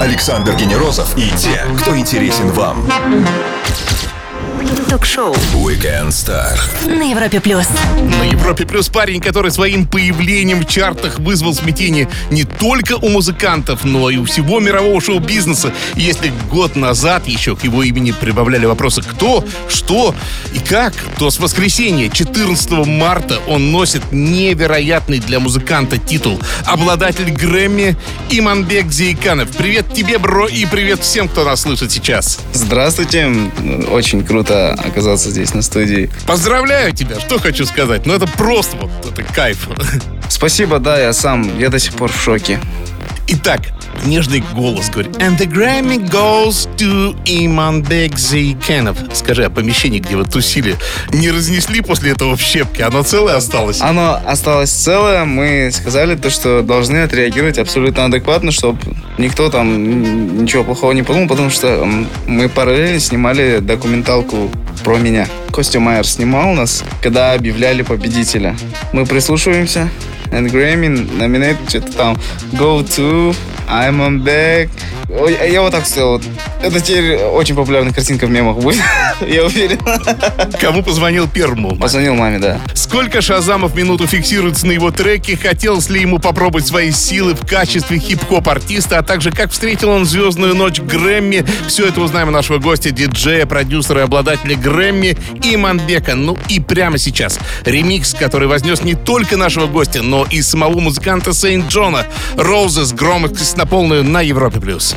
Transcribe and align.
Александр 0.00 0.54
Генерозов 0.54 1.16
и 1.16 1.30
те, 1.36 1.64
кто 1.78 1.96
интересен 1.96 2.50
вам. 2.52 2.86
Ток-шоу 4.88 5.34
Weekend 5.54 6.08
Star. 6.08 6.58
на 6.86 7.10
Европе 7.10 7.40
плюс. 7.40 7.66
На 8.18 8.24
Европе 8.24 8.64
плюс 8.64 8.88
парень, 8.88 9.20
который 9.20 9.50
своим 9.50 9.86
появлением 9.86 10.60
в 10.60 10.66
чартах 10.66 11.18
вызвал 11.18 11.54
смятение 11.54 12.08
не 12.30 12.44
только 12.44 12.94
у 12.96 13.08
музыкантов, 13.08 13.84
но 13.84 14.10
и 14.10 14.16
у 14.16 14.24
всего 14.24 14.60
мирового 14.60 15.00
шоу-бизнеса. 15.00 15.72
Если 15.96 16.32
год 16.50 16.76
назад 16.76 17.26
еще 17.26 17.56
к 17.56 17.64
его 17.64 17.82
имени 17.82 18.12
прибавляли 18.12 18.66
вопросы 18.66 19.02
«кто?», 19.02 19.44
«что?» 19.68 20.14
и 20.54 20.58
«как?», 20.58 20.94
то 21.18 21.30
с 21.30 21.38
воскресенья 21.38 22.08
14 22.08 22.70
марта 22.86 23.40
он 23.46 23.72
носит 23.72 24.12
невероятный 24.12 25.18
для 25.18 25.40
музыканта 25.40 25.98
титул 25.98 26.40
«Обладатель 26.64 27.30
Грэмми» 27.30 27.96
Иманбек 28.30 28.90
Зейканов. 28.90 29.50
Привет 29.50 29.92
тебе, 29.92 30.18
бро, 30.18 30.46
и 30.46 30.64
привет 30.66 31.00
всем, 31.00 31.28
кто 31.28 31.44
нас 31.44 31.62
слышит 31.62 31.92
сейчас. 31.92 32.38
Здравствуйте. 32.52 33.30
Очень 33.90 34.24
круто 34.24 34.53
оказаться 34.54 35.30
здесь 35.30 35.54
на 35.54 35.62
студии. 35.62 36.10
Поздравляю 36.26 36.94
тебя, 36.94 37.20
что 37.20 37.38
хочу 37.38 37.66
сказать. 37.66 38.06
Ну 38.06 38.14
это 38.14 38.26
просто 38.26 38.76
вот, 38.76 38.90
это 39.04 39.22
кайф. 39.22 39.68
Спасибо, 40.28 40.78
да, 40.78 40.98
я 40.98 41.12
сам, 41.12 41.58
я 41.58 41.68
до 41.68 41.78
сих 41.78 41.94
пор 41.94 42.10
в 42.10 42.20
шоке. 42.20 42.58
Итак, 43.26 43.60
нежный 44.04 44.44
голос 44.54 44.90
говорит. 44.90 45.16
And 45.16 45.38
the 45.38 45.46
Grammy 45.46 45.98
goes 46.10 46.68
to 46.76 47.16
Иманбек 47.24 48.18
Зейкенов. 48.18 48.98
Скажи, 49.14 49.44
а 49.44 49.50
помещение, 49.50 50.00
где 50.00 50.16
вы 50.16 50.24
тусили, 50.24 50.76
не 51.10 51.30
разнесли 51.30 51.80
после 51.80 52.12
этого 52.12 52.36
в 52.36 52.40
щепки? 52.42 52.82
Оно 52.82 53.02
целое 53.02 53.36
осталось? 53.36 53.80
Оно 53.80 54.20
осталось 54.26 54.70
целое. 54.70 55.24
Мы 55.24 55.70
сказали 55.72 56.16
то, 56.16 56.28
что 56.28 56.62
должны 56.62 56.98
отреагировать 56.98 57.58
абсолютно 57.58 58.04
адекватно, 58.04 58.50
чтобы 58.50 58.78
никто 59.16 59.48
там 59.48 60.42
ничего 60.42 60.62
плохого 60.62 60.92
не 60.92 61.02
подумал, 61.02 61.28
потому 61.28 61.48
что 61.48 61.88
мы 62.26 62.50
параллельно 62.50 63.00
снимали 63.00 63.58
документалку 63.60 64.50
про 64.82 64.98
меня. 64.98 65.26
Костя 65.50 65.80
Майер 65.80 66.06
снимал 66.06 66.52
нас, 66.52 66.84
когда 67.00 67.32
объявляли 67.32 67.82
победителя. 67.82 68.54
Мы 68.92 69.06
прислушиваемся. 69.06 69.88
And 70.31 70.49
Grammy 70.51 70.89
nominated 71.17 71.69
что-то 71.69 71.91
там 71.93 72.17
Go 72.53 72.83
to 72.83 73.35
I'm 73.67 73.99
on 73.99 74.23
back. 74.23 74.69
Ой, 75.09 75.37
Я 75.51 75.61
вот 75.61 75.71
так 75.71 75.85
сделал. 75.85 76.21
Это 76.64 76.80
теперь 76.80 77.16
очень 77.18 77.54
популярная 77.54 77.92
картинка 77.92 78.26
в 78.26 78.30
мемах 78.30 78.56
будет. 78.56 78.80
Я 79.20 79.44
уверен. 79.44 79.78
Кому 80.58 80.82
позвонил 80.82 81.28
первому? 81.28 81.76
Позвонил 81.76 82.14
маме, 82.14 82.38
да. 82.38 82.58
Сколько 82.74 83.20
шазамов 83.20 83.72
в 83.72 83.76
минуту 83.76 84.06
фиксируется 84.06 84.66
на 84.66 84.72
его 84.72 84.90
треке? 84.90 85.36
Хотелось 85.36 85.90
ли 85.90 86.00
ему 86.00 86.18
попробовать 86.18 86.66
свои 86.66 86.90
силы 86.90 87.34
в 87.34 87.46
качестве 87.46 87.98
хип-хоп 87.98 88.48
артиста? 88.48 88.98
А 88.98 89.02
также, 89.02 89.30
как 89.30 89.50
встретил 89.50 89.90
он 89.90 90.06
звездную 90.06 90.54
ночь 90.54 90.80
Грэмми? 90.80 91.44
Все 91.68 91.86
это 91.86 92.00
узнаем 92.00 92.28
у 92.28 92.30
нашего 92.30 92.58
гостя, 92.58 92.90
диджея, 92.90 93.44
продюсера 93.44 94.00
и 94.00 94.04
обладателя 94.04 94.56
Грэмми 94.56 95.18
Иманбека. 95.42 96.14
Ну 96.14 96.38
и 96.48 96.60
прямо 96.60 96.96
сейчас 96.96 97.38
ремикс, 97.66 98.14
который 98.14 98.48
вознес 98.48 98.82
не 98.82 98.94
только 98.94 99.36
нашего 99.36 99.66
гостя, 99.66 100.02
но 100.02 100.26
и 100.30 100.40
самого 100.40 100.80
музыканта 100.80 101.34
Сейнт 101.34 101.68
Джона. 101.68 102.06
Roses, 102.36 102.94
громкость 102.94 103.58
на 103.58 103.66
полную 103.66 104.02
на 104.02 104.22
Европе+. 104.22 104.60
плюс. 104.60 104.96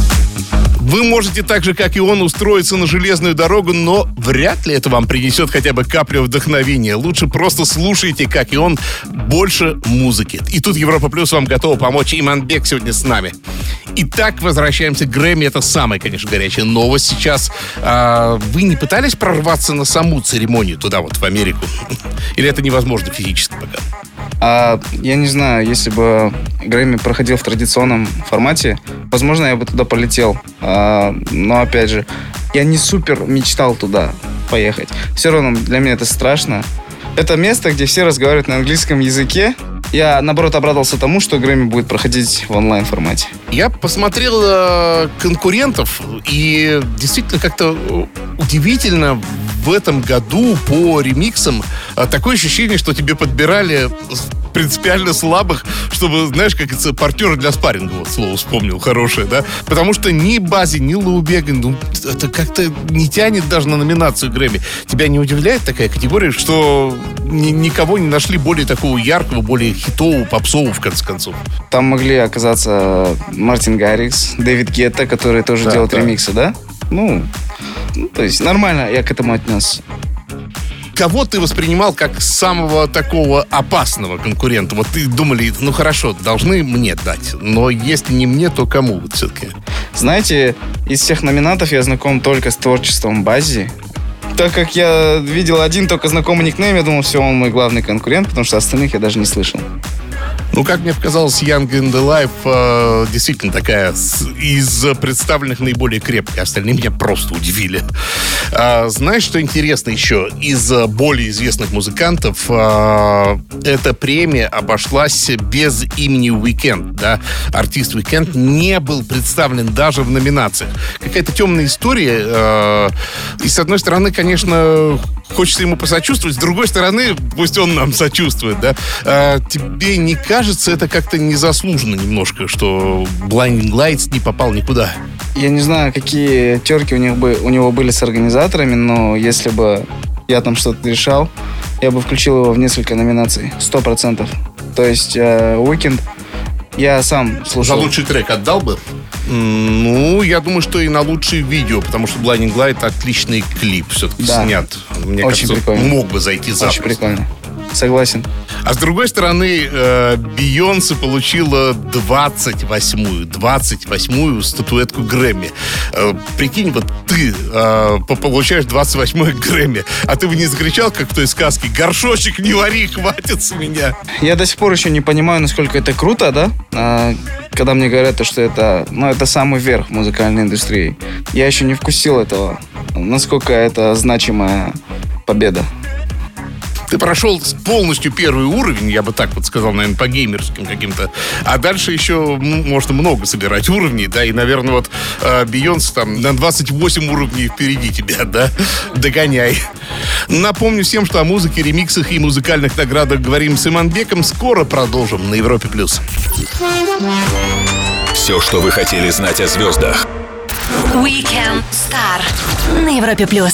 Вы 0.91 1.03
можете 1.05 1.41
так 1.41 1.63
же, 1.63 1.73
как 1.73 1.95
и 1.95 2.01
он, 2.01 2.21
устроиться 2.21 2.75
на 2.75 2.85
железную 2.85 3.33
дорогу, 3.33 3.71
но 3.71 4.09
вряд 4.17 4.67
ли 4.67 4.73
это 4.73 4.89
вам 4.89 5.07
принесет 5.07 5.49
хотя 5.49 5.71
бы 5.71 5.85
каплю 5.85 6.21
вдохновения. 6.21 6.95
Лучше 6.95 7.27
просто 7.27 7.63
слушайте, 7.63 8.27
как 8.27 8.51
и 8.51 8.57
он, 8.57 8.77
больше 9.05 9.79
музыки. 9.85 10.41
И 10.49 10.59
тут 10.59 10.75
Европа 10.75 11.07
Плюс 11.07 11.31
вам 11.31 11.45
готова 11.45 11.77
помочь. 11.77 12.13
Иманбек 12.13 12.65
сегодня 12.65 12.91
с 12.91 13.05
нами. 13.05 13.31
Итак, 13.95 14.41
возвращаемся 14.41 15.05
к 15.05 15.09
Грэмми. 15.09 15.45
Это 15.45 15.61
самая, 15.61 15.97
конечно, 15.97 16.29
горячая 16.29 16.65
новость 16.65 17.07
сейчас. 17.07 17.53
А, 17.77 18.35
вы 18.51 18.63
не 18.63 18.75
пытались 18.75 19.15
прорваться 19.15 19.73
на 19.73 19.85
саму 19.85 20.19
церемонию 20.19 20.77
туда, 20.77 20.99
вот, 20.99 21.15
в 21.15 21.23
Америку? 21.23 21.59
Или 22.35 22.49
это 22.49 22.61
невозможно 22.61 23.13
физически 23.13 23.53
пока? 23.53 23.81
А, 24.41 24.81
я 25.01 25.15
не 25.15 25.27
знаю, 25.27 25.65
если 25.65 25.89
бы 25.89 26.33
Грэмми 26.65 26.97
проходил 26.97 27.37
в 27.37 27.43
традиционном 27.43 28.07
формате, 28.27 28.77
возможно, 29.11 29.45
я 29.45 29.55
бы 29.55 29.65
туда 29.65 29.85
полетел. 29.85 30.37
А, 30.61 31.13
но, 31.31 31.61
опять 31.61 31.89
же, 31.89 32.05
я 32.53 32.63
не 32.63 32.77
супер 32.77 33.21
мечтал 33.21 33.75
туда 33.75 34.13
поехать. 34.49 34.89
Все 35.15 35.31
равно 35.31 35.57
для 35.59 35.79
меня 35.79 35.93
это 35.93 36.05
страшно. 36.05 36.63
Это 37.17 37.35
место, 37.35 37.71
где 37.71 37.85
все 37.85 38.03
разговаривают 38.03 38.47
на 38.47 38.55
английском 38.55 38.99
языке. 38.99 39.55
Я, 39.91 40.21
наоборот, 40.21 40.55
обрадовался 40.55 40.97
тому, 40.97 41.19
что 41.19 41.37
Грэмми 41.37 41.65
будет 41.65 41.87
проходить 41.87 42.45
в 42.47 42.55
онлайн-формате. 42.55 43.27
Я 43.51 43.69
посмотрел 43.69 44.39
э, 44.41 45.09
конкурентов, 45.19 46.01
и 46.29 46.79
действительно 46.97 47.41
как-то 47.41 47.75
э, 47.77 48.05
удивительно 48.41 49.21
в 49.65 49.71
этом 49.73 50.01
году 50.01 50.57
по 50.67 51.01
ремиксам 51.01 51.61
э, 51.97 52.07
такое 52.09 52.35
ощущение, 52.35 52.77
что 52.77 52.93
тебе 52.93 53.15
подбирали 53.15 53.89
принципиально 54.53 55.13
слабых, 55.13 55.65
чтобы, 55.91 56.27
знаешь, 56.27 56.55
как 56.55 56.71
это 56.71 56.93
партнеры 56.93 57.35
для 57.37 57.51
спарринга, 57.51 57.93
вот 57.93 58.07
слово 58.09 58.37
вспомнил, 58.37 58.79
хорошее, 58.79 59.27
да? 59.27 59.43
Потому 59.65 59.93
что 59.93 60.11
ни 60.11 60.37
Бази, 60.37 60.77
ни 60.79 60.93
Лаубеган, 60.93 61.61
ну, 61.61 61.75
это 62.03 62.27
как-то 62.27 62.71
не 62.89 63.07
тянет 63.09 63.47
даже 63.49 63.67
на 63.67 63.77
номинацию 63.77 64.31
Грэмми. 64.31 64.61
Тебя 64.87 65.07
не 65.07 65.19
удивляет 65.19 65.61
такая 65.63 65.89
категория, 65.89 66.31
что 66.31 66.97
ни- 67.25 67.51
никого 67.51 67.97
не 67.97 68.07
нашли 68.07 68.37
более 68.37 68.65
такого 68.65 68.97
яркого, 68.97 69.41
более 69.41 69.73
хитового, 69.73 70.25
попсового, 70.25 70.73
в 70.73 70.79
конце 70.79 71.05
концов? 71.05 71.35
Там 71.69 71.85
могли 71.85 72.15
оказаться 72.17 73.15
Мартин 73.31 73.77
Гаррикс, 73.77 74.35
Дэвид 74.37 74.69
Гетта, 74.69 75.05
которые 75.05 75.43
тоже 75.43 75.65
Да, 75.65 75.71
делают 75.71 75.91
да. 75.91 75.97
ремиксы, 75.99 76.31
да? 76.31 76.53
Ну, 76.89 77.23
ну, 77.95 78.07
то 78.09 78.23
есть 78.23 78.41
нормально 78.41 78.89
я 78.91 79.01
к 79.03 79.11
этому 79.11 79.33
отнес. 79.33 79.81
Кого 80.95 81.25
ты 81.25 81.39
воспринимал 81.39 81.93
как 81.93 82.21
самого 82.21 82.87
такого 82.87 83.45
опасного 83.49 84.17
конкурента? 84.17 84.75
Вот 84.75 84.87
ты 84.87 85.07
думали, 85.07 85.53
ну 85.59 85.71
хорошо, 85.71 86.13
должны 86.13 86.63
мне 86.63 86.95
дать, 86.95 87.35
но 87.39 87.69
если 87.69 88.13
не 88.13 88.25
мне, 88.25 88.49
то 88.49 88.65
кому 88.65 88.99
вот 88.99 89.13
все-таки? 89.13 89.49
Знаете, 89.93 90.55
из 90.87 91.01
всех 91.01 91.23
номинантов 91.23 91.71
я 91.71 91.83
знаком 91.83 92.21
только 92.21 92.51
с 92.51 92.55
творчеством 92.55 93.23
Бази. 93.23 93.71
Так 94.37 94.53
как 94.53 94.75
я 94.75 95.17
видел 95.17 95.61
один 95.61 95.87
только 95.87 96.07
знакомый 96.07 96.45
никнейм, 96.45 96.75
я 96.75 96.83
думал, 96.83 97.01
все, 97.01 97.21
он 97.21 97.35
мой 97.35 97.49
главный 97.49 97.81
конкурент, 97.81 98.27
потому 98.29 98.45
что 98.45 98.57
остальных 98.57 98.93
я 98.93 98.99
даже 98.99 99.19
не 99.19 99.25
слышал. 99.25 99.59
Ну, 100.53 100.63
как 100.63 100.81
мне 100.81 100.93
показалось, 100.93 101.41
Young 101.41 101.69
in 101.69 101.91
the 101.91 102.05
Life 102.05 102.29
э, 102.43 103.07
действительно 103.11 103.51
такая 103.51 103.93
из 103.93 104.85
представленных 104.99 105.59
наиболее 105.59 105.99
крепкая. 105.99 106.43
Остальные 106.43 106.75
меня 106.75 106.91
просто 106.91 107.33
удивили. 107.33 107.83
А, 108.51 108.89
знаешь, 108.89 109.23
что 109.23 109.39
интересно 109.39 109.91
еще? 109.91 110.29
Из 110.39 110.71
э, 110.71 110.87
более 110.87 111.29
известных 111.29 111.71
музыкантов 111.71 112.45
э, 112.49 113.37
эта 113.63 113.93
премия 113.93 114.47
обошлась 114.47 115.29
без 115.29 115.83
имени 115.97 116.31
Weekend. 116.31 116.93
Да? 116.93 117.21
Артист 117.53 117.95
Weekend 117.95 118.37
не 118.37 118.79
был 118.79 119.03
представлен 119.03 119.73
даже 119.73 120.03
в 120.03 120.11
номинациях. 120.11 120.69
Какая-то 120.99 121.31
темная 121.31 121.65
история. 121.65 122.19
э, 122.21 122.89
и 123.43 123.47
с 123.47 123.57
одной 123.57 123.79
стороны, 123.79 124.11
конечно, 124.11 124.99
хочется 125.33 125.63
ему 125.63 125.75
посочувствовать. 125.75 126.35
С 126.35 126.39
другой 126.39 126.67
стороны, 126.67 127.15
пусть 127.35 127.57
он 127.57 127.75
нам 127.75 127.93
сочувствует, 127.93 128.59
да. 128.59 128.75
А, 129.05 129.39
тебе 129.39 129.97
не 129.97 130.15
кажется 130.15 130.71
это 130.71 130.87
как-то 130.87 131.17
незаслуженно 131.17 131.95
немножко, 131.95 132.47
что 132.47 133.05
Blinding 133.21 133.71
Lights 133.71 134.11
не 134.11 134.19
попал 134.19 134.53
никуда? 134.53 134.91
Я 135.35 135.49
не 135.49 135.61
знаю, 135.61 135.93
какие 135.93 136.59
терки 136.59 136.93
у, 136.93 136.97
них 136.97 137.17
бы, 137.17 137.37
у 137.41 137.49
него 137.49 137.71
были 137.71 137.91
с 137.91 138.03
организаторами, 138.03 138.75
но 138.75 139.15
если 139.15 139.49
бы 139.49 139.85
я 140.27 140.41
там 140.41 140.55
что-то 140.55 140.87
решал, 140.87 141.29
я 141.81 141.91
бы 141.91 142.01
включил 142.01 142.43
его 142.43 142.53
в 142.53 142.57
несколько 142.57 142.95
номинаций. 142.95 143.51
Сто 143.59 143.81
процентов. 143.81 144.29
То 144.75 144.83
есть 144.83 145.15
э, 145.15 145.55
Weekend 145.57 145.99
я 146.77 147.01
сам 147.03 147.39
За 147.45 147.51
слушал. 147.51 147.79
лучший 147.79 148.03
трек 148.05 148.29
отдал 148.29 148.61
бы? 148.61 148.77
Ну, 149.27 150.21
я 150.23 150.39
думаю, 150.39 150.61
что 150.61 150.79
и 150.81 150.89
на 150.89 151.01
лучшее 151.01 151.41
видео, 151.41 151.81
потому 151.81 152.07
что 152.07 152.19
Blinding 152.19 152.53
Light 152.55 152.83
отличный 152.85 153.43
клип 153.59 153.85
все-таки 153.89 154.23
Да. 154.23 154.43
снят. 154.43 154.67
Мне 155.05 155.23
Очень 155.23 155.47
кажется, 155.47 155.53
прикольно. 155.55 155.83
мог 155.87 156.07
бы 156.07 156.19
зайти 156.19 156.51
за. 156.51 156.67
Очень 156.67 156.83
прикольно. 156.83 157.27
Согласен. 157.73 158.23
А 158.63 158.73
с 158.73 158.77
другой 158.77 159.07
стороны, 159.07 159.67
э, 159.71 160.17
Бейонсе 160.17 160.95
получила 160.95 161.73
28-ю, 161.73 163.25
28-ю 163.25 164.41
статуэтку 164.41 165.01
Грэмми. 165.03 165.51
Э, 165.93 166.13
прикинь, 166.37 166.71
вот 166.71 166.85
ты 167.07 167.33
э, 167.33 167.97
по- 168.07 168.15
получаешь 168.15 168.65
28-й 168.65 169.33
Грэмми, 169.33 169.83
а 170.05 170.15
ты 170.15 170.27
бы 170.27 170.35
не 170.35 170.45
закричал, 170.45 170.91
как 170.91 171.09
в 171.09 171.15
той 171.15 171.27
сказке, 171.27 171.69
горшочек 171.69 172.39
не 172.39 172.53
вари, 172.53 172.87
хватит 172.87 173.41
с 173.41 173.51
меня. 173.53 173.95
Я 174.21 174.35
до 174.35 174.45
сих 174.45 174.57
пор 174.57 174.73
еще 174.73 174.89
не 174.89 175.01
понимаю, 175.01 175.41
насколько 175.41 175.77
это 175.77 175.93
круто, 175.93 176.31
да? 176.31 176.49
А, 176.73 177.15
когда 177.51 177.73
мне 177.73 177.89
говорят, 177.89 178.17
то, 178.17 178.23
что 178.23 178.41
это, 178.41 178.85
ну, 178.91 179.07
это 179.09 179.25
самый 179.25 179.59
верх 179.59 179.89
музыкальной 179.89 180.43
индустрии. 180.43 180.97
Я 181.33 181.47
еще 181.47 181.65
не 181.65 181.73
вкусил 181.73 182.19
этого. 182.19 182.59
Насколько 182.95 183.53
это 183.53 183.95
значимая 183.95 184.73
победа. 185.25 185.63
Ты 186.91 186.97
прошел 186.97 187.41
полностью 187.63 188.11
первый 188.11 188.43
уровень, 188.43 188.91
я 188.91 189.01
бы 189.01 189.13
так 189.13 189.33
вот 189.33 189.45
сказал, 189.45 189.71
наверное, 189.71 189.97
по 189.97 190.09
геймерским 190.09 190.65
каким-то. 190.65 191.09
А 191.45 191.57
дальше 191.57 191.93
еще 191.93 192.37
м, 192.37 192.69
можно 192.69 192.93
много 192.93 193.25
собирать 193.25 193.69
уровней, 193.69 194.07
да, 194.07 194.25
и, 194.25 194.33
наверное, 194.33 194.73
вот 194.73 194.89
э, 195.21 195.45
Бейонс 195.45 195.89
там 195.91 196.19
на 196.19 196.35
28 196.35 197.09
уровней 197.09 197.47
впереди 197.47 197.91
тебя, 197.91 198.23
да, 198.25 198.49
догоняй. 198.93 199.57
Напомню 200.27 200.83
всем, 200.83 201.05
что 201.05 201.21
о 201.21 201.23
музыке, 201.23 201.61
ремиксах 201.61 202.11
и 202.11 202.19
музыкальных 202.19 202.75
наградах 202.75 203.21
говорим 203.21 203.55
с 203.55 203.65
Иманбеком. 203.65 204.21
Скоро 204.21 204.65
продолжим 204.65 205.29
на 205.29 205.35
Европе+. 205.35 205.69
плюс. 205.69 206.01
Все, 208.13 208.41
что 208.41 208.59
вы 208.59 208.69
хотели 208.69 209.09
знать 209.11 209.39
о 209.39 209.47
звездах. 209.47 210.07
Weekend 210.93 211.63
Star 211.71 212.21
на 212.83 212.97
Европе 212.97 213.27
плюс. 213.27 213.53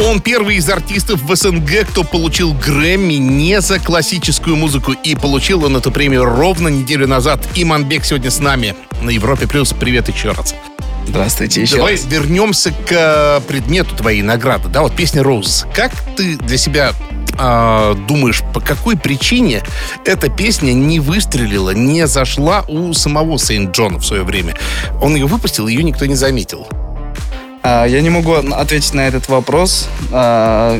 Он 0.00 0.20
первый 0.20 0.56
из 0.56 0.68
артистов 0.68 1.22
в 1.22 1.36
СНГ, 1.36 1.86
кто 1.88 2.02
получил 2.02 2.52
Грэмми 2.52 3.14
не 3.14 3.60
за 3.60 3.78
классическую 3.78 4.56
музыку. 4.56 4.92
И 4.92 5.14
получил 5.14 5.64
он 5.64 5.76
эту 5.76 5.92
премию 5.92 6.24
ровно 6.24 6.66
неделю 6.66 7.06
назад. 7.06 7.46
Иманбек 7.54 8.04
сегодня 8.04 8.30
с 8.32 8.40
нами 8.40 8.74
на 9.02 9.10
Европе+. 9.10 9.46
плюс. 9.46 9.72
Привет 9.72 10.08
еще 10.08 10.32
раз. 10.32 10.54
Здравствуйте 11.06 11.60
еще 11.62 11.76
Давай 11.76 11.92
раз. 11.92 12.06
вернемся 12.06 12.72
к 12.72 12.90
э, 12.90 13.40
предмету 13.46 13.94
твоей 13.94 14.22
награды. 14.22 14.68
Да, 14.68 14.82
вот 14.82 14.96
песня 14.96 15.22
«Роуз». 15.22 15.64
Как 15.74 15.92
ты 16.16 16.36
для 16.38 16.56
себя 16.56 16.92
э, 17.38 17.94
думаешь, 18.08 18.42
по 18.52 18.60
какой 18.60 18.96
причине 18.96 19.62
эта 20.04 20.28
песня 20.28 20.72
не 20.72 20.98
выстрелила, 20.98 21.70
не 21.70 22.08
зашла 22.08 22.64
у 22.66 22.92
самого 22.94 23.38
Сейнт 23.38 23.76
Джона 23.76 23.98
в 23.98 24.04
свое 24.04 24.24
время? 24.24 24.56
Он 25.00 25.14
ее 25.14 25.26
выпустил, 25.26 25.68
ее 25.68 25.84
никто 25.84 26.06
не 26.06 26.16
заметил. 26.16 26.66
А, 27.64 27.86
я 27.86 28.00
не 28.02 28.10
могу 28.10 28.34
ответить 28.34 28.92
на 28.94 29.08
этот 29.08 29.28
вопрос, 29.28 29.88
а, 30.12 30.78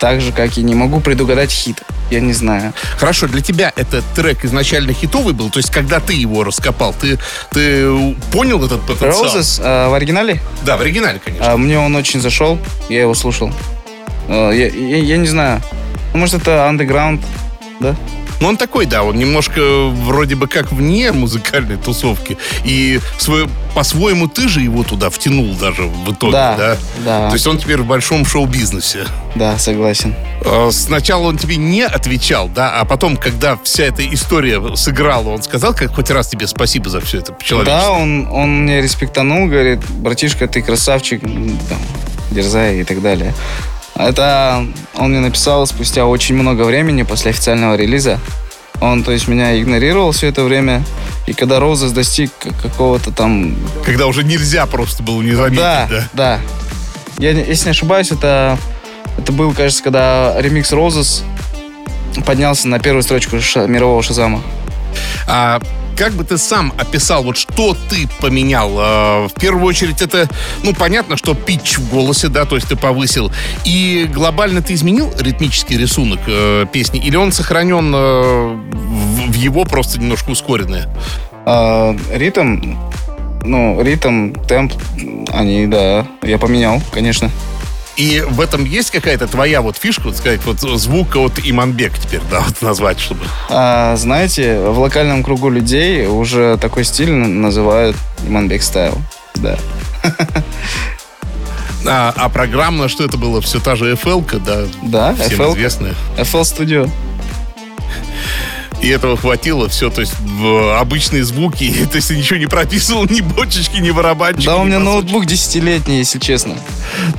так 0.00 0.20
же, 0.20 0.32
как 0.32 0.58
и 0.58 0.62
не 0.62 0.74
могу 0.74 1.00
предугадать 1.00 1.50
хит. 1.52 1.80
Я 2.10 2.20
не 2.20 2.32
знаю. 2.32 2.72
Хорошо, 2.98 3.26
для 3.28 3.40
тебя 3.40 3.72
этот 3.76 4.04
трек 4.14 4.44
изначально 4.44 4.92
хитовый 4.92 5.34
был? 5.34 5.50
То 5.50 5.58
есть, 5.58 5.70
когда 5.70 5.98
ты 6.00 6.12
его 6.12 6.44
раскопал, 6.44 6.94
ты, 7.00 7.18
ты 7.52 8.14
понял 8.32 8.64
этот 8.64 8.80
потенциал? 8.82 9.24
Roses 9.24 9.60
а, 9.62 9.88
в 9.88 9.94
оригинале? 9.94 10.40
Да, 10.64 10.76
в 10.76 10.80
оригинале, 10.80 11.20
конечно. 11.24 11.52
А, 11.52 11.56
мне 11.56 11.78
он 11.78 11.94
очень 11.96 12.20
зашел, 12.20 12.58
я 12.88 13.00
его 13.02 13.14
слушал. 13.14 13.52
Я, 14.28 14.52
я- 14.52 14.68
я 14.98 15.16
не 15.18 15.28
знаю. 15.28 15.62
Может, 16.12 16.42
это 16.42 16.68
underground, 16.68 17.22
да? 17.78 17.94
Но 18.40 18.48
он 18.48 18.56
такой, 18.56 18.86
да, 18.86 19.02
он 19.02 19.16
немножко 19.16 19.60
вроде 19.88 20.34
бы 20.34 20.46
как 20.46 20.70
вне 20.72 21.12
музыкальной 21.12 21.76
тусовки. 21.76 22.36
И 22.64 23.00
свой, 23.18 23.48
по-своему 23.74 24.28
ты 24.28 24.48
же 24.48 24.60
его 24.60 24.82
туда 24.82 25.10
втянул 25.10 25.54
даже 25.54 25.82
в 25.82 26.12
итоге, 26.12 26.32
да? 26.32 26.56
Да, 26.56 26.76
да. 27.04 27.28
То 27.28 27.34
есть 27.34 27.46
он 27.46 27.58
теперь 27.58 27.78
в 27.78 27.86
большом 27.86 28.24
шоу-бизнесе. 28.26 29.06
Да, 29.34 29.58
согласен. 29.58 30.14
Э, 30.44 30.70
Сначала 30.70 31.22
он 31.28 31.38
тебе 31.38 31.56
не 31.56 31.82
отвечал, 31.82 32.48
да, 32.48 32.78
а 32.80 32.84
потом, 32.84 33.16
когда 33.16 33.58
вся 33.62 33.84
эта 33.84 34.06
история 34.12 34.60
сыграла, 34.76 35.30
он 35.30 35.42
сказал 35.42 35.74
как 35.74 35.94
хоть 35.94 36.10
раз 36.10 36.28
тебе 36.28 36.46
спасибо 36.46 36.90
за 36.90 37.00
все 37.00 37.18
это 37.18 37.32
Да, 37.32 37.38
человечество. 37.44 37.90
он, 37.92 38.28
он 38.30 38.62
мне 38.64 38.80
респектанул, 38.82 39.46
говорит, 39.48 39.80
братишка, 39.90 40.46
ты 40.46 40.62
красавчик, 40.62 41.20
там, 41.22 41.78
дерзай 42.30 42.80
и 42.80 42.84
так 42.84 43.00
далее. 43.02 43.34
Это 43.98 44.66
он 44.94 45.10
мне 45.10 45.20
написал 45.20 45.66
спустя 45.66 46.04
очень 46.06 46.34
много 46.34 46.62
времени 46.62 47.02
после 47.02 47.30
официального 47.30 47.74
релиза. 47.76 48.18
Он, 48.80 49.02
то 49.02 49.10
есть, 49.12 49.26
меня 49.26 49.58
игнорировал 49.58 50.12
все 50.12 50.26
это 50.28 50.44
время. 50.44 50.82
И 51.26 51.32
когда 51.32 51.58
Розес 51.60 51.92
достиг 51.92 52.30
какого-то 52.62 53.10
там... 53.10 53.56
Когда 53.86 54.06
уже 54.06 54.22
нельзя 54.22 54.66
просто 54.66 55.02
было 55.02 55.22
не 55.22 55.32
заметить, 55.32 55.56
Да, 55.58 55.86
да? 55.90 56.08
да. 56.12 56.40
Я, 57.18 57.30
если 57.30 57.64
не 57.66 57.70
ошибаюсь, 57.70 58.12
это, 58.12 58.58
это 59.16 59.32
был, 59.32 59.52
кажется, 59.54 59.82
когда 59.82 60.34
ремикс 60.38 60.72
Розес 60.72 61.24
поднялся 62.26 62.68
на 62.68 62.78
первую 62.78 63.02
строчку 63.02 63.40
ша- 63.40 63.66
мирового 63.66 64.02
Шазама. 64.02 64.42
А 65.26 65.58
как 65.96 66.12
бы 66.12 66.24
ты 66.24 66.38
сам 66.38 66.72
описал, 66.78 67.24
вот 67.24 67.36
что 67.36 67.76
ты 67.88 68.08
поменял? 68.20 68.70
А, 68.78 69.28
В 69.28 69.40
первую 69.40 69.64
очередь 69.64 70.02
это, 70.02 70.28
ну, 70.62 70.74
понятно, 70.74 71.16
что 71.16 71.34
питч 71.34 71.78
в 71.78 71.90
голосе, 71.90 72.28
да, 72.28 72.44
то 72.44 72.56
есть 72.56 72.68
ты 72.68 72.76
повысил. 72.76 73.32
И 73.64 74.08
глобально 74.12 74.62
ты 74.62 74.74
изменил 74.74 75.10
ритмический 75.18 75.76
рисунок 75.78 76.20
э, 76.26 76.66
песни? 76.70 77.00
Или 77.00 77.16
он 77.16 77.32
сохранен 77.32 77.94
э, 77.94 78.56
в, 78.72 79.30
в 79.30 79.34
его 79.34 79.64
просто 79.64 79.98
немножко 79.98 80.30
ускоренное? 80.30 80.88
А, 81.46 81.96
ритм, 82.12 82.76
ну, 83.42 83.80
ритм, 83.82 84.32
темп, 84.48 84.74
они, 85.32 85.66
да, 85.66 86.06
я 86.22 86.38
поменял, 86.38 86.82
конечно. 86.92 87.30
И 87.96 88.20
в 88.20 88.40
этом 88.40 88.64
есть 88.64 88.90
какая-то 88.90 89.26
твоя 89.26 89.62
вот 89.62 89.76
фишка, 89.76 90.02
вот 90.04 90.16
сказать, 90.16 90.44
вот 90.44 90.60
звук 90.60 91.16
от 91.16 91.32
Иманбек 91.42 91.98
теперь, 91.98 92.20
да, 92.30 92.40
вот 92.40 92.60
назвать, 92.60 93.00
чтобы... 93.00 93.24
А, 93.48 93.96
знаете, 93.96 94.60
в 94.60 94.78
локальном 94.78 95.22
кругу 95.22 95.48
людей 95.48 96.06
уже 96.06 96.58
такой 96.58 96.84
стиль 96.84 97.10
называют 97.12 97.96
Иманбек 98.26 98.62
стайл. 98.62 98.98
Да. 99.36 99.58
А, 101.88 102.12
а 102.16 102.28
программно, 102.28 102.88
что 102.88 103.04
это 103.04 103.16
было? 103.16 103.40
Все 103.40 103.60
та 103.60 103.76
же 103.76 103.92
FL, 103.92 104.24
да? 104.44 104.64
Да, 104.82 105.14
Всем 105.14 105.40
FL. 105.40 105.52
известная. 105.52 105.94
FL 106.16 106.42
Studio. 106.42 106.90
И 108.86 108.88
этого 108.88 109.16
хватило, 109.16 109.68
все, 109.68 109.90
то 109.90 110.00
есть 110.00 110.14
в 110.20 110.78
обычные 110.78 111.24
звуки, 111.24 111.74
то 111.90 111.96
есть 111.96 112.08
ничего 112.10 112.38
не 112.38 112.46
прописывал, 112.46 113.04
ни 113.06 113.20
бочечки, 113.20 113.78
ни 113.78 113.90
барабанчики. 113.90 114.46
Да, 114.46 114.58
у 114.58 114.64
меня 114.64 114.78
басочки. 114.78 114.94
ноутбук 114.94 115.26
десятилетний, 115.26 115.98
если 115.98 116.20
честно. 116.20 116.54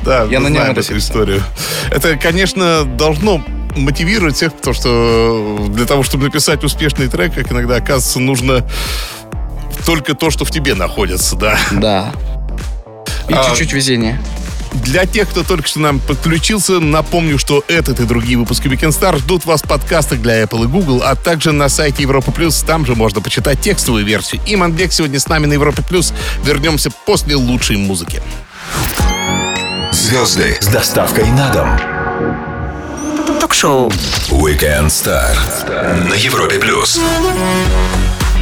Да, 0.05 0.23
я 0.31 0.39
на 0.39 0.47
нем 0.47 0.61
эту 0.63 0.75
писал. 0.75 0.95
историю. 0.95 1.43
Это, 1.91 2.15
конечно, 2.15 2.85
должно 2.85 3.43
мотивировать 3.75 4.37
всех, 4.37 4.53
потому 4.53 4.73
что 4.75 5.67
для 5.75 5.85
того, 5.85 6.03
чтобы 6.03 6.23
написать 6.23 6.63
успешный 6.63 7.09
трек, 7.09 7.33
как 7.35 7.51
иногда 7.51 7.75
оказывается, 7.75 8.19
нужно 8.19 8.65
только 9.85 10.13
то, 10.13 10.31
что 10.31 10.45
в 10.45 10.51
тебе 10.51 10.73
находится, 10.73 11.35
да. 11.35 11.59
Да. 11.73 12.13
И 13.27 13.33
А, 13.33 13.43
чуть-чуть 13.49 13.73
везения. 13.73 14.21
Для 14.87 15.05
тех, 15.05 15.29
кто 15.29 15.43
только 15.43 15.67
что 15.67 15.81
нам 15.81 15.99
подключился, 15.99 16.79
напомню, 16.79 17.37
что 17.37 17.61
этот 17.67 17.99
и 17.99 18.05
другие 18.05 18.37
выпуски 18.37 18.67
Weekend 18.67 18.97
Star 18.97 19.17
ждут 19.17 19.45
вас 19.45 19.61
в 19.61 19.67
подкастах 19.67 20.21
для 20.21 20.41
Apple 20.41 20.63
и 20.63 20.67
Google, 20.67 21.01
а 21.03 21.15
также 21.15 21.51
на 21.51 21.67
сайте 21.67 22.03
Европа 22.03 22.31
Плюс. 22.31 22.61
Там 22.61 22.85
же 22.85 22.95
можно 22.95 23.19
почитать 23.19 23.59
текстовую 23.59 24.05
версию. 24.05 24.41
И 24.45 24.55
Манбек 24.55 24.93
сегодня 24.93 25.19
с 25.19 25.27
нами 25.27 25.45
на 25.45 25.53
Европе 25.53 25.83
Плюс. 25.87 26.13
Вернемся 26.41 26.89
после 27.05 27.35
лучшей 27.35 27.75
музыки. 27.75 28.23
Звезды 29.91 30.57
с 30.61 30.67
доставкой 30.67 31.29
на 31.31 31.49
дом. 31.51 33.39
Ток-шоу 33.41 33.89
Weekend 34.29 34.87
Star 34.87 35.35
на 36.09 36.13
Европе 36.13 36.59
плюс. 36.59 36.97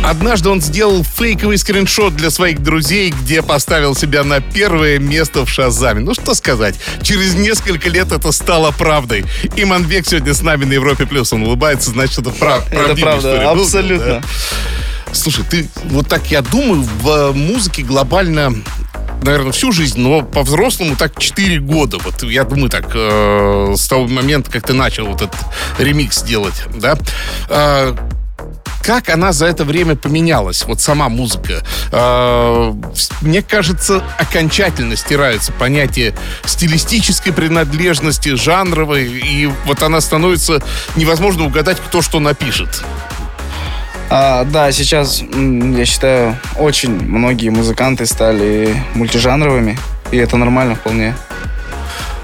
Однажды 0.05 0.49
он 0.49 0.61
сделал 0.61 1.03
фейковый 1.03 1.57
скриншот 1.57 2.15
для 2.15 2.29
своих 2.29 2.61
друзей, 2.61 3.09
где 3.09 3.41
поставил 3.41 3.95
себя 3.95 4.23
на 4.23 4.39
первое 4.39 4.99
место 4.99 5.45
в 5.45 5.49
Шазаме. 5.49 6.01
Ну 6.01 6.13
что 6.13 6.35
сказать, 6.35 6.75
через 7.01 7.33
несколько 7.33 7.89
лет 7.89 8.11
это 8.11 8.31
стало 8.31 8.69
правдой. 8.69 9.25
И 9.55 9.65
Манбек 9.65 10.05
сегодня 10.05 10.35
с 10.35 10.43
нами 10.43 10.65
на 10.65 10.73
Европе 10.73 11.07
Плюс. 11.07 11.33
Он 11.33 11.41
улыбается, 11.41 11.89
значит, 11.89 12.19
это 12.19 12.29
прав, 12.29 12.71
Это 12.71 12.95
правда, 12.95 13.17
история. 13.17 13.51
Ну, 13.55 13.61
абсолютно. 13.63 14.05
да. 14.05 14.23
Слушай, 15.11 15.43
ты 15.49 15.67
вот 15.85 16.07
так, 16.07 16.29
я 16.29 16.43
думаю, 16.43 16.83
в 16.83 17.09
э, 17.09 17.31
музыке 17.31 17.81
глобально 17.81 18.53
наверное, 19.23 19.53
всю 19.53 19.71
жизнь, 19.71 19.99
но 19.99 20.21
по-взрослому 20.21 20.95
так 20.95 21.17
4 21.17 21.59
года. 21.61 21.97
Вот 21.97 22.21
я 22.21 22.43
думаю, 22.43 22.69
так, 22.69 22.91
э, 22.93 23.73
с 23.75 23.87
того 23.87 24.07
момента, 24.07 24.51
как 24.51 24.67
ты 24.67 24.73
начал 24.73 25.07
вот 25.07 25.23
этот 25.23 25.39
ремикс 25.79 26.21
делать, 26.21 26.61
да. 26.75 26.95
Э, 27.49 27.95
как 28.85 29.09
она 29.09 29.33
за 29.33 29.47
это 29.47 29.65
время 29.65 29.95
поменялась, 29.95 30.63
вот 30.65 30.79
сама 30.79 31.09
музыка. 31.09 31.63
Э, 31.91 32.73
Мне 33.21 33.41
кажется, 33.41 34.03
окончательно 34.19 34.95
стирается 34.95 35.51
понятие 35.51 36.13
стилистической 36.45 37.33
принадлежности, 37.33 38.35
жанровой, 38.35 39.05
и 39.07 39.49
вот 39.65 39.81
она 39.81 40.01
становится 40.01 40.61
невозможно 40.95 41.45
угадать, 41.45 41.79
кто 41.79 42.03
что 42.03 42.19
напишет. 42.19 42.83
А, 44.11 44.43
да, 44.43 44.71
сейчас, 44.71 45.21
я 45.21 45.85
считаю, 45.85 46.37
очень 46.57 46.91
многие 46.91 47.49
музыканты 47.49 48.05
стали 48.05 48.75
мультижанровыми. 48.93 49.79
И 50.11 50.17
это 50.17 50.37
нормально 50.37 50.75
вполне. 50.75 51.15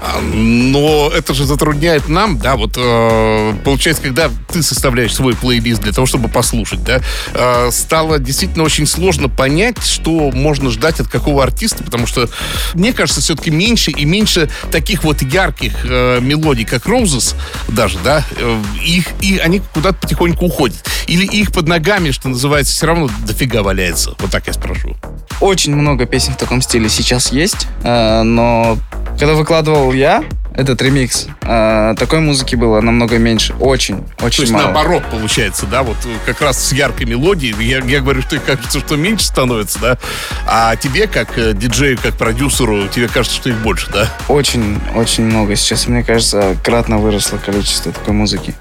А, 0.04 0.20
Но 0.20 1.12
это 1.14 1.32
же 1.32 1.44
затрудняет 1.44 2.08
нам, 2.08 2.36
да, 2.36 2.56
вот 2.56 2.74
э, 2.76 3.54
получается, 3.64 4.02
когда 4.02 4.30
ты 4.52 4.60
составляешь 4.60 5.14
свой 5.14 5.36
плейлист 5.36 5.82
для 5.82 5.92
того, 5.92 6.08
чтобы 6.08 6.28
послушать, 6.28 6.82
да, 6.82 7.00
э, 7.32 7.70
стало 7.70 8.18
действительно 8.18 8.64
очень 8.64 8.86
сложно 8.86 9.28
понять, 9.28 9.80
что 9.80 10.32
можно 10.32 10.70
ждать 10.70 10.98
от 10.98 11.06
какого 11.06 11.44
артиста, 11.44 11.84
потому 11.84 12.08
что, 12.08 12.28
мне 12.74 12.92
кажется, 12.92 13.20
все-таки 13.20 13.52
меньше 13.52 13.92
и 13.92 14.04
меньше 14.04 14.50
таких 14.72 15.04
вот 15.04 15.22
ярких 15.22 15.72
э, 15.84 16.18
мелодий, 16.20 16.64
как 16.64 16.86
Roses 16.86 17.36
даже, 17.68 17.98
да, 18.02 18.24
э, 18.36 18.60
их, 18.84 19.06
и 19.20 19.38
они 19.38 19.62
куда-то 19.72 19.98
потихоньку 19.98 20.46
уходят. 20.46 20.84
Или 21.06 21.24
их 21.26 21.52
под 21.52 21.68
ногами, 21.68 22.10
что 22.10 22.28
называется, 22.28 22.74
все 22.74 22.86
равно 22.86 23.08
дофига 23.24 23.62
валяется. 23.62 24.16
Вот 24.18 24.32
так 24.32 24.48
я 24.48 24.52
спрошу. 24.52 24.96
Очень 25.40 25.76
много 25.76 26.06
песен 26.06 26.32
в 26.32 26.38
таком 26.38 26.60
стиле 26.60 26.88
сейчас 26.88 27.30
есть, 27.30 27.68
э, 27.84 28.22
но 28.22 28.78
когда 29.18 29.34
выкладывал 29.34 29.91
я 29.92 30.24
этот 30.54 30.82
ремикс. 30.82 31.26
А, 31.42 31.94
такой 31.94 32.20
музыки 32.20 32.56
было 32.56 32.80
намного 32.80 33.18
меньше. 33.18 33.54
Очень, 33.54 34.04
очень 34.20 34.36
То 34.36 34.42
есть 34.42 34.52
мало. 34.52 34.64
наоборот 34.64 35.02
получается, 35.10 35.66
да, 35.66 35.82
вот 35.82 35.96
как 36.26 36.40
раз 36.40 36.62
с 36.62 36.72
яркой 36.72 37.06
мелодией. 37.06 37.54
Я, 37.64 37.78
я 37.78 38.00
говорю, 38.00 38.22
что 38.22 38.38
кажется, 38.38 38.80
что 38.80 38.96
меньше 38.96 39.24
становится, 39.24 39.78
да, 39.80 39.98
а 40.46 40.76
тебе, 40.76 41.06
как 41.06 41.38
э, 41.38 41.54
диджею, 41.54 41.98
как 42.02 42.14
продюсеру, 42.14 42.88
тебе 42.88 43.08
кажется, 43.08 43.36
что 43.36 43.50
их 43.50 43.56
больше, 43.58 43.90
да? 43.92 44.08
Очень, 44.28 44.78
очень 44.94 45.24
много. 45.24 45.56
Сейчас, 45.56 45.86
мне 45.86 46.02
кажется, 46.02 46.56
кратно 46.62 46.98
выросло 46.98 47.38
количество 47.38 47.92
такой 47.92 48.14
музыки. 48.14 48.54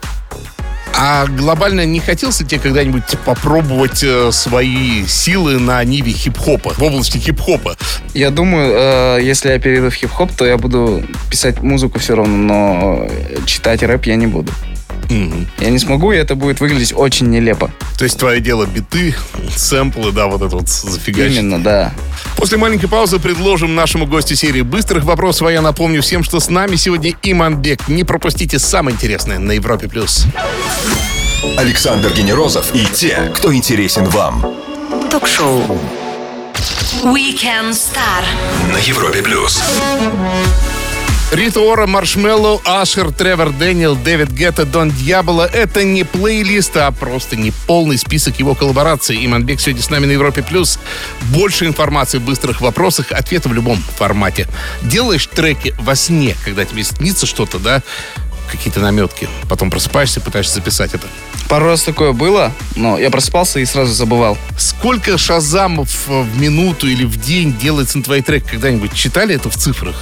А 0.97 1.25
глобально 1.25 1.85
не 1.85 1.99
хотелось 1.99 2.39
ли 2.41 2.45
тебе 2.45 2.61
когда-нибудь 2.61 3.03
попробовать 3.25 4.03
э, 4.03 4.31
свои 4.31 5.05
силы 5.07 5.59
на 5.59 5.83
ниве 5.83 6.11
хип-хопа, 6.11 6.73
в 6.77 6.83
области 6.83 7.17
хип-хопа? 7.17 7.75
Я 8.13 8.29
думаю, 8.29 8.73
э, 8.73 9.19
если 9.23 9.49
я 9.49 9.59
перейду 9.59 9.89
в 9.89 9.95
хип-хоп, 9.95 10.31
то 10.35 10.45
я 10.45 10.57
буду 10.57 11.03
писать 11.29 11.61
музыку 11.61 11.99
все 11.99 12.15
равно, 12.15 12.37
но 12.37 13.07
э, 13.09 13.37
читать 13.45 13.83
рэп 13.83 14.05
я 14.05 14.15
не 14.15 14.27
буду. 14.27 14.51
Я 15.59 15.69
не 15.69 15.79
смогу, 15.79 16.11
и 16.11 16.17
это 16.17 16.35
будет 16.35 16.59
выглядеть 16.59 16.93
очень 16.95 17.29
нелепо. 17.29 17.71
То 17.97 18.03
есть 18.05 18.17
твое 18.17 18.39
дело 18.39 18.65
биты, 18.65 19.15
сэмплы, 19.55 20.11
да, 20.11 20.27
вот 20.27 20.41
это 20.41 20.55
вот 20.55 20.69
зафигачить. 20.69 21.37
Именно, 21.37 21.63
да. 21.63 21.93
После 22.37 22.57
маленькой 22.57 22.87
паузы 22.87 23.19
предложим 23.19 23.75
нашему 23.75 24.05
гостю 24.05 24.35
серию 24.35 24.61
быстрых 24.61 25.03
вопросов, 25.03 25.47
а 25.47 25.51
я 25.51 25.61
напомню 25.61 26.01
всем, 26.01 26.23
что 26.23 26.39
с 26.39 26.49
нами 26.49 26.75
сегодня 26.75 27.13
Иманбек. 27.23 27.87
Не 27.87 28.03
пропустите 28.03 28.59
самое 28.59 28.95
интересное 28.95 29.39
на 29.39 29.51
Европе 29.51 29.87
плюс. 29.87 30.25
Александр 31.57 32.11
Генерозов 32.13 32.73
и 32.73 32.85
те, 32.85 33.31
кто 33.35 33.53
интересен 33.53 34.05
вам. 34.05 34.45
Ток-шоу. 35.09 35.79
Weekend 37.03 37.71
Star. 37.71 38.23
На 38.71 38.77
Европе 38.77 39.21
плюс. 39.21 39.61
Рита 41.31 41.61
Ора, 41.61 41.87
Маршмеллоу, 41.87 42.61
Ашер, 42.65 43.13
Тревор 43.13 43.51
Дэниел, 43.51 43.95
Дэвид 43.95 44.31
Гетта, 44.31 44.65
Дон 44.65 44.91
Диабло— 44.91 45.49
это 45.53 45.85
не 45.85 46.03
плейлист, 46.03 46.75
а 46.75 46.91
просто 46.91 47.37
не 47.37 47.51
полный 47.51 47.97
список 47.97 48.37
его 48.37 48.53
коллабораций. 48.53 49.25
Иманбек 49.25 49.61
сегодня 49.61 49.81
с 49.81 49.89
нами 49.89 50.07
на 50.07 50.11
Европе 50.11 50.43
плюс. 50.43 50.77
Больше 51.33 51.67
информации 51.67 52.17
в 52.17 52.23
быстрых 52.23 52.59
вопросах, 52.59 53.13
ответы 53.13 53.47
в 53.47 53.53
любом 53.53 53.77
формате. 53.77 54.45
Делаешь 54.81 55.25
треки 55.25 55.73
во 55.79 55.95
сне, 55.95 56.35
когда 56.43 56.65
тебе 56.65 56.83
снится 56.83 57.25
что-то, 57.25 57.59
да, 57.59 57.81
какие-то 58.51 58.81
наметки. 58.81 59.29
Потом 59.47 59.71
просыпаешься, 59.71 60.19
пытаешься 60.19 60.55
записать 60.55 60.93
это. 60.93 61.07
Пару 61.47 61.67
раз 61.67 61.83
такое 61.83 62.11
было, 62.11 62.51
но 62.75 62.99
я 62.99 63.09
просыпался 63.09 63.61
и 63.61 63.65
сразу 63.65 63.93
забывал. 63.93 64.37
Сколько 64.57 65.17
шазамов 65.17 66.07
в 66.07 66.37
минуту 66.37 66.89
или 66.89 67.05
в 67.05 67.15
день 67.15 67.57
делается 67.57 67.99
на 67.99 68.03
твои 68.03 68.21
треки? 68.21 68.49
Когда-нибудь 68.49 68.93
читали 68.93 69.33
это 69.33 69.49
в 69.49 69.55
цифрах? 69.55 69.95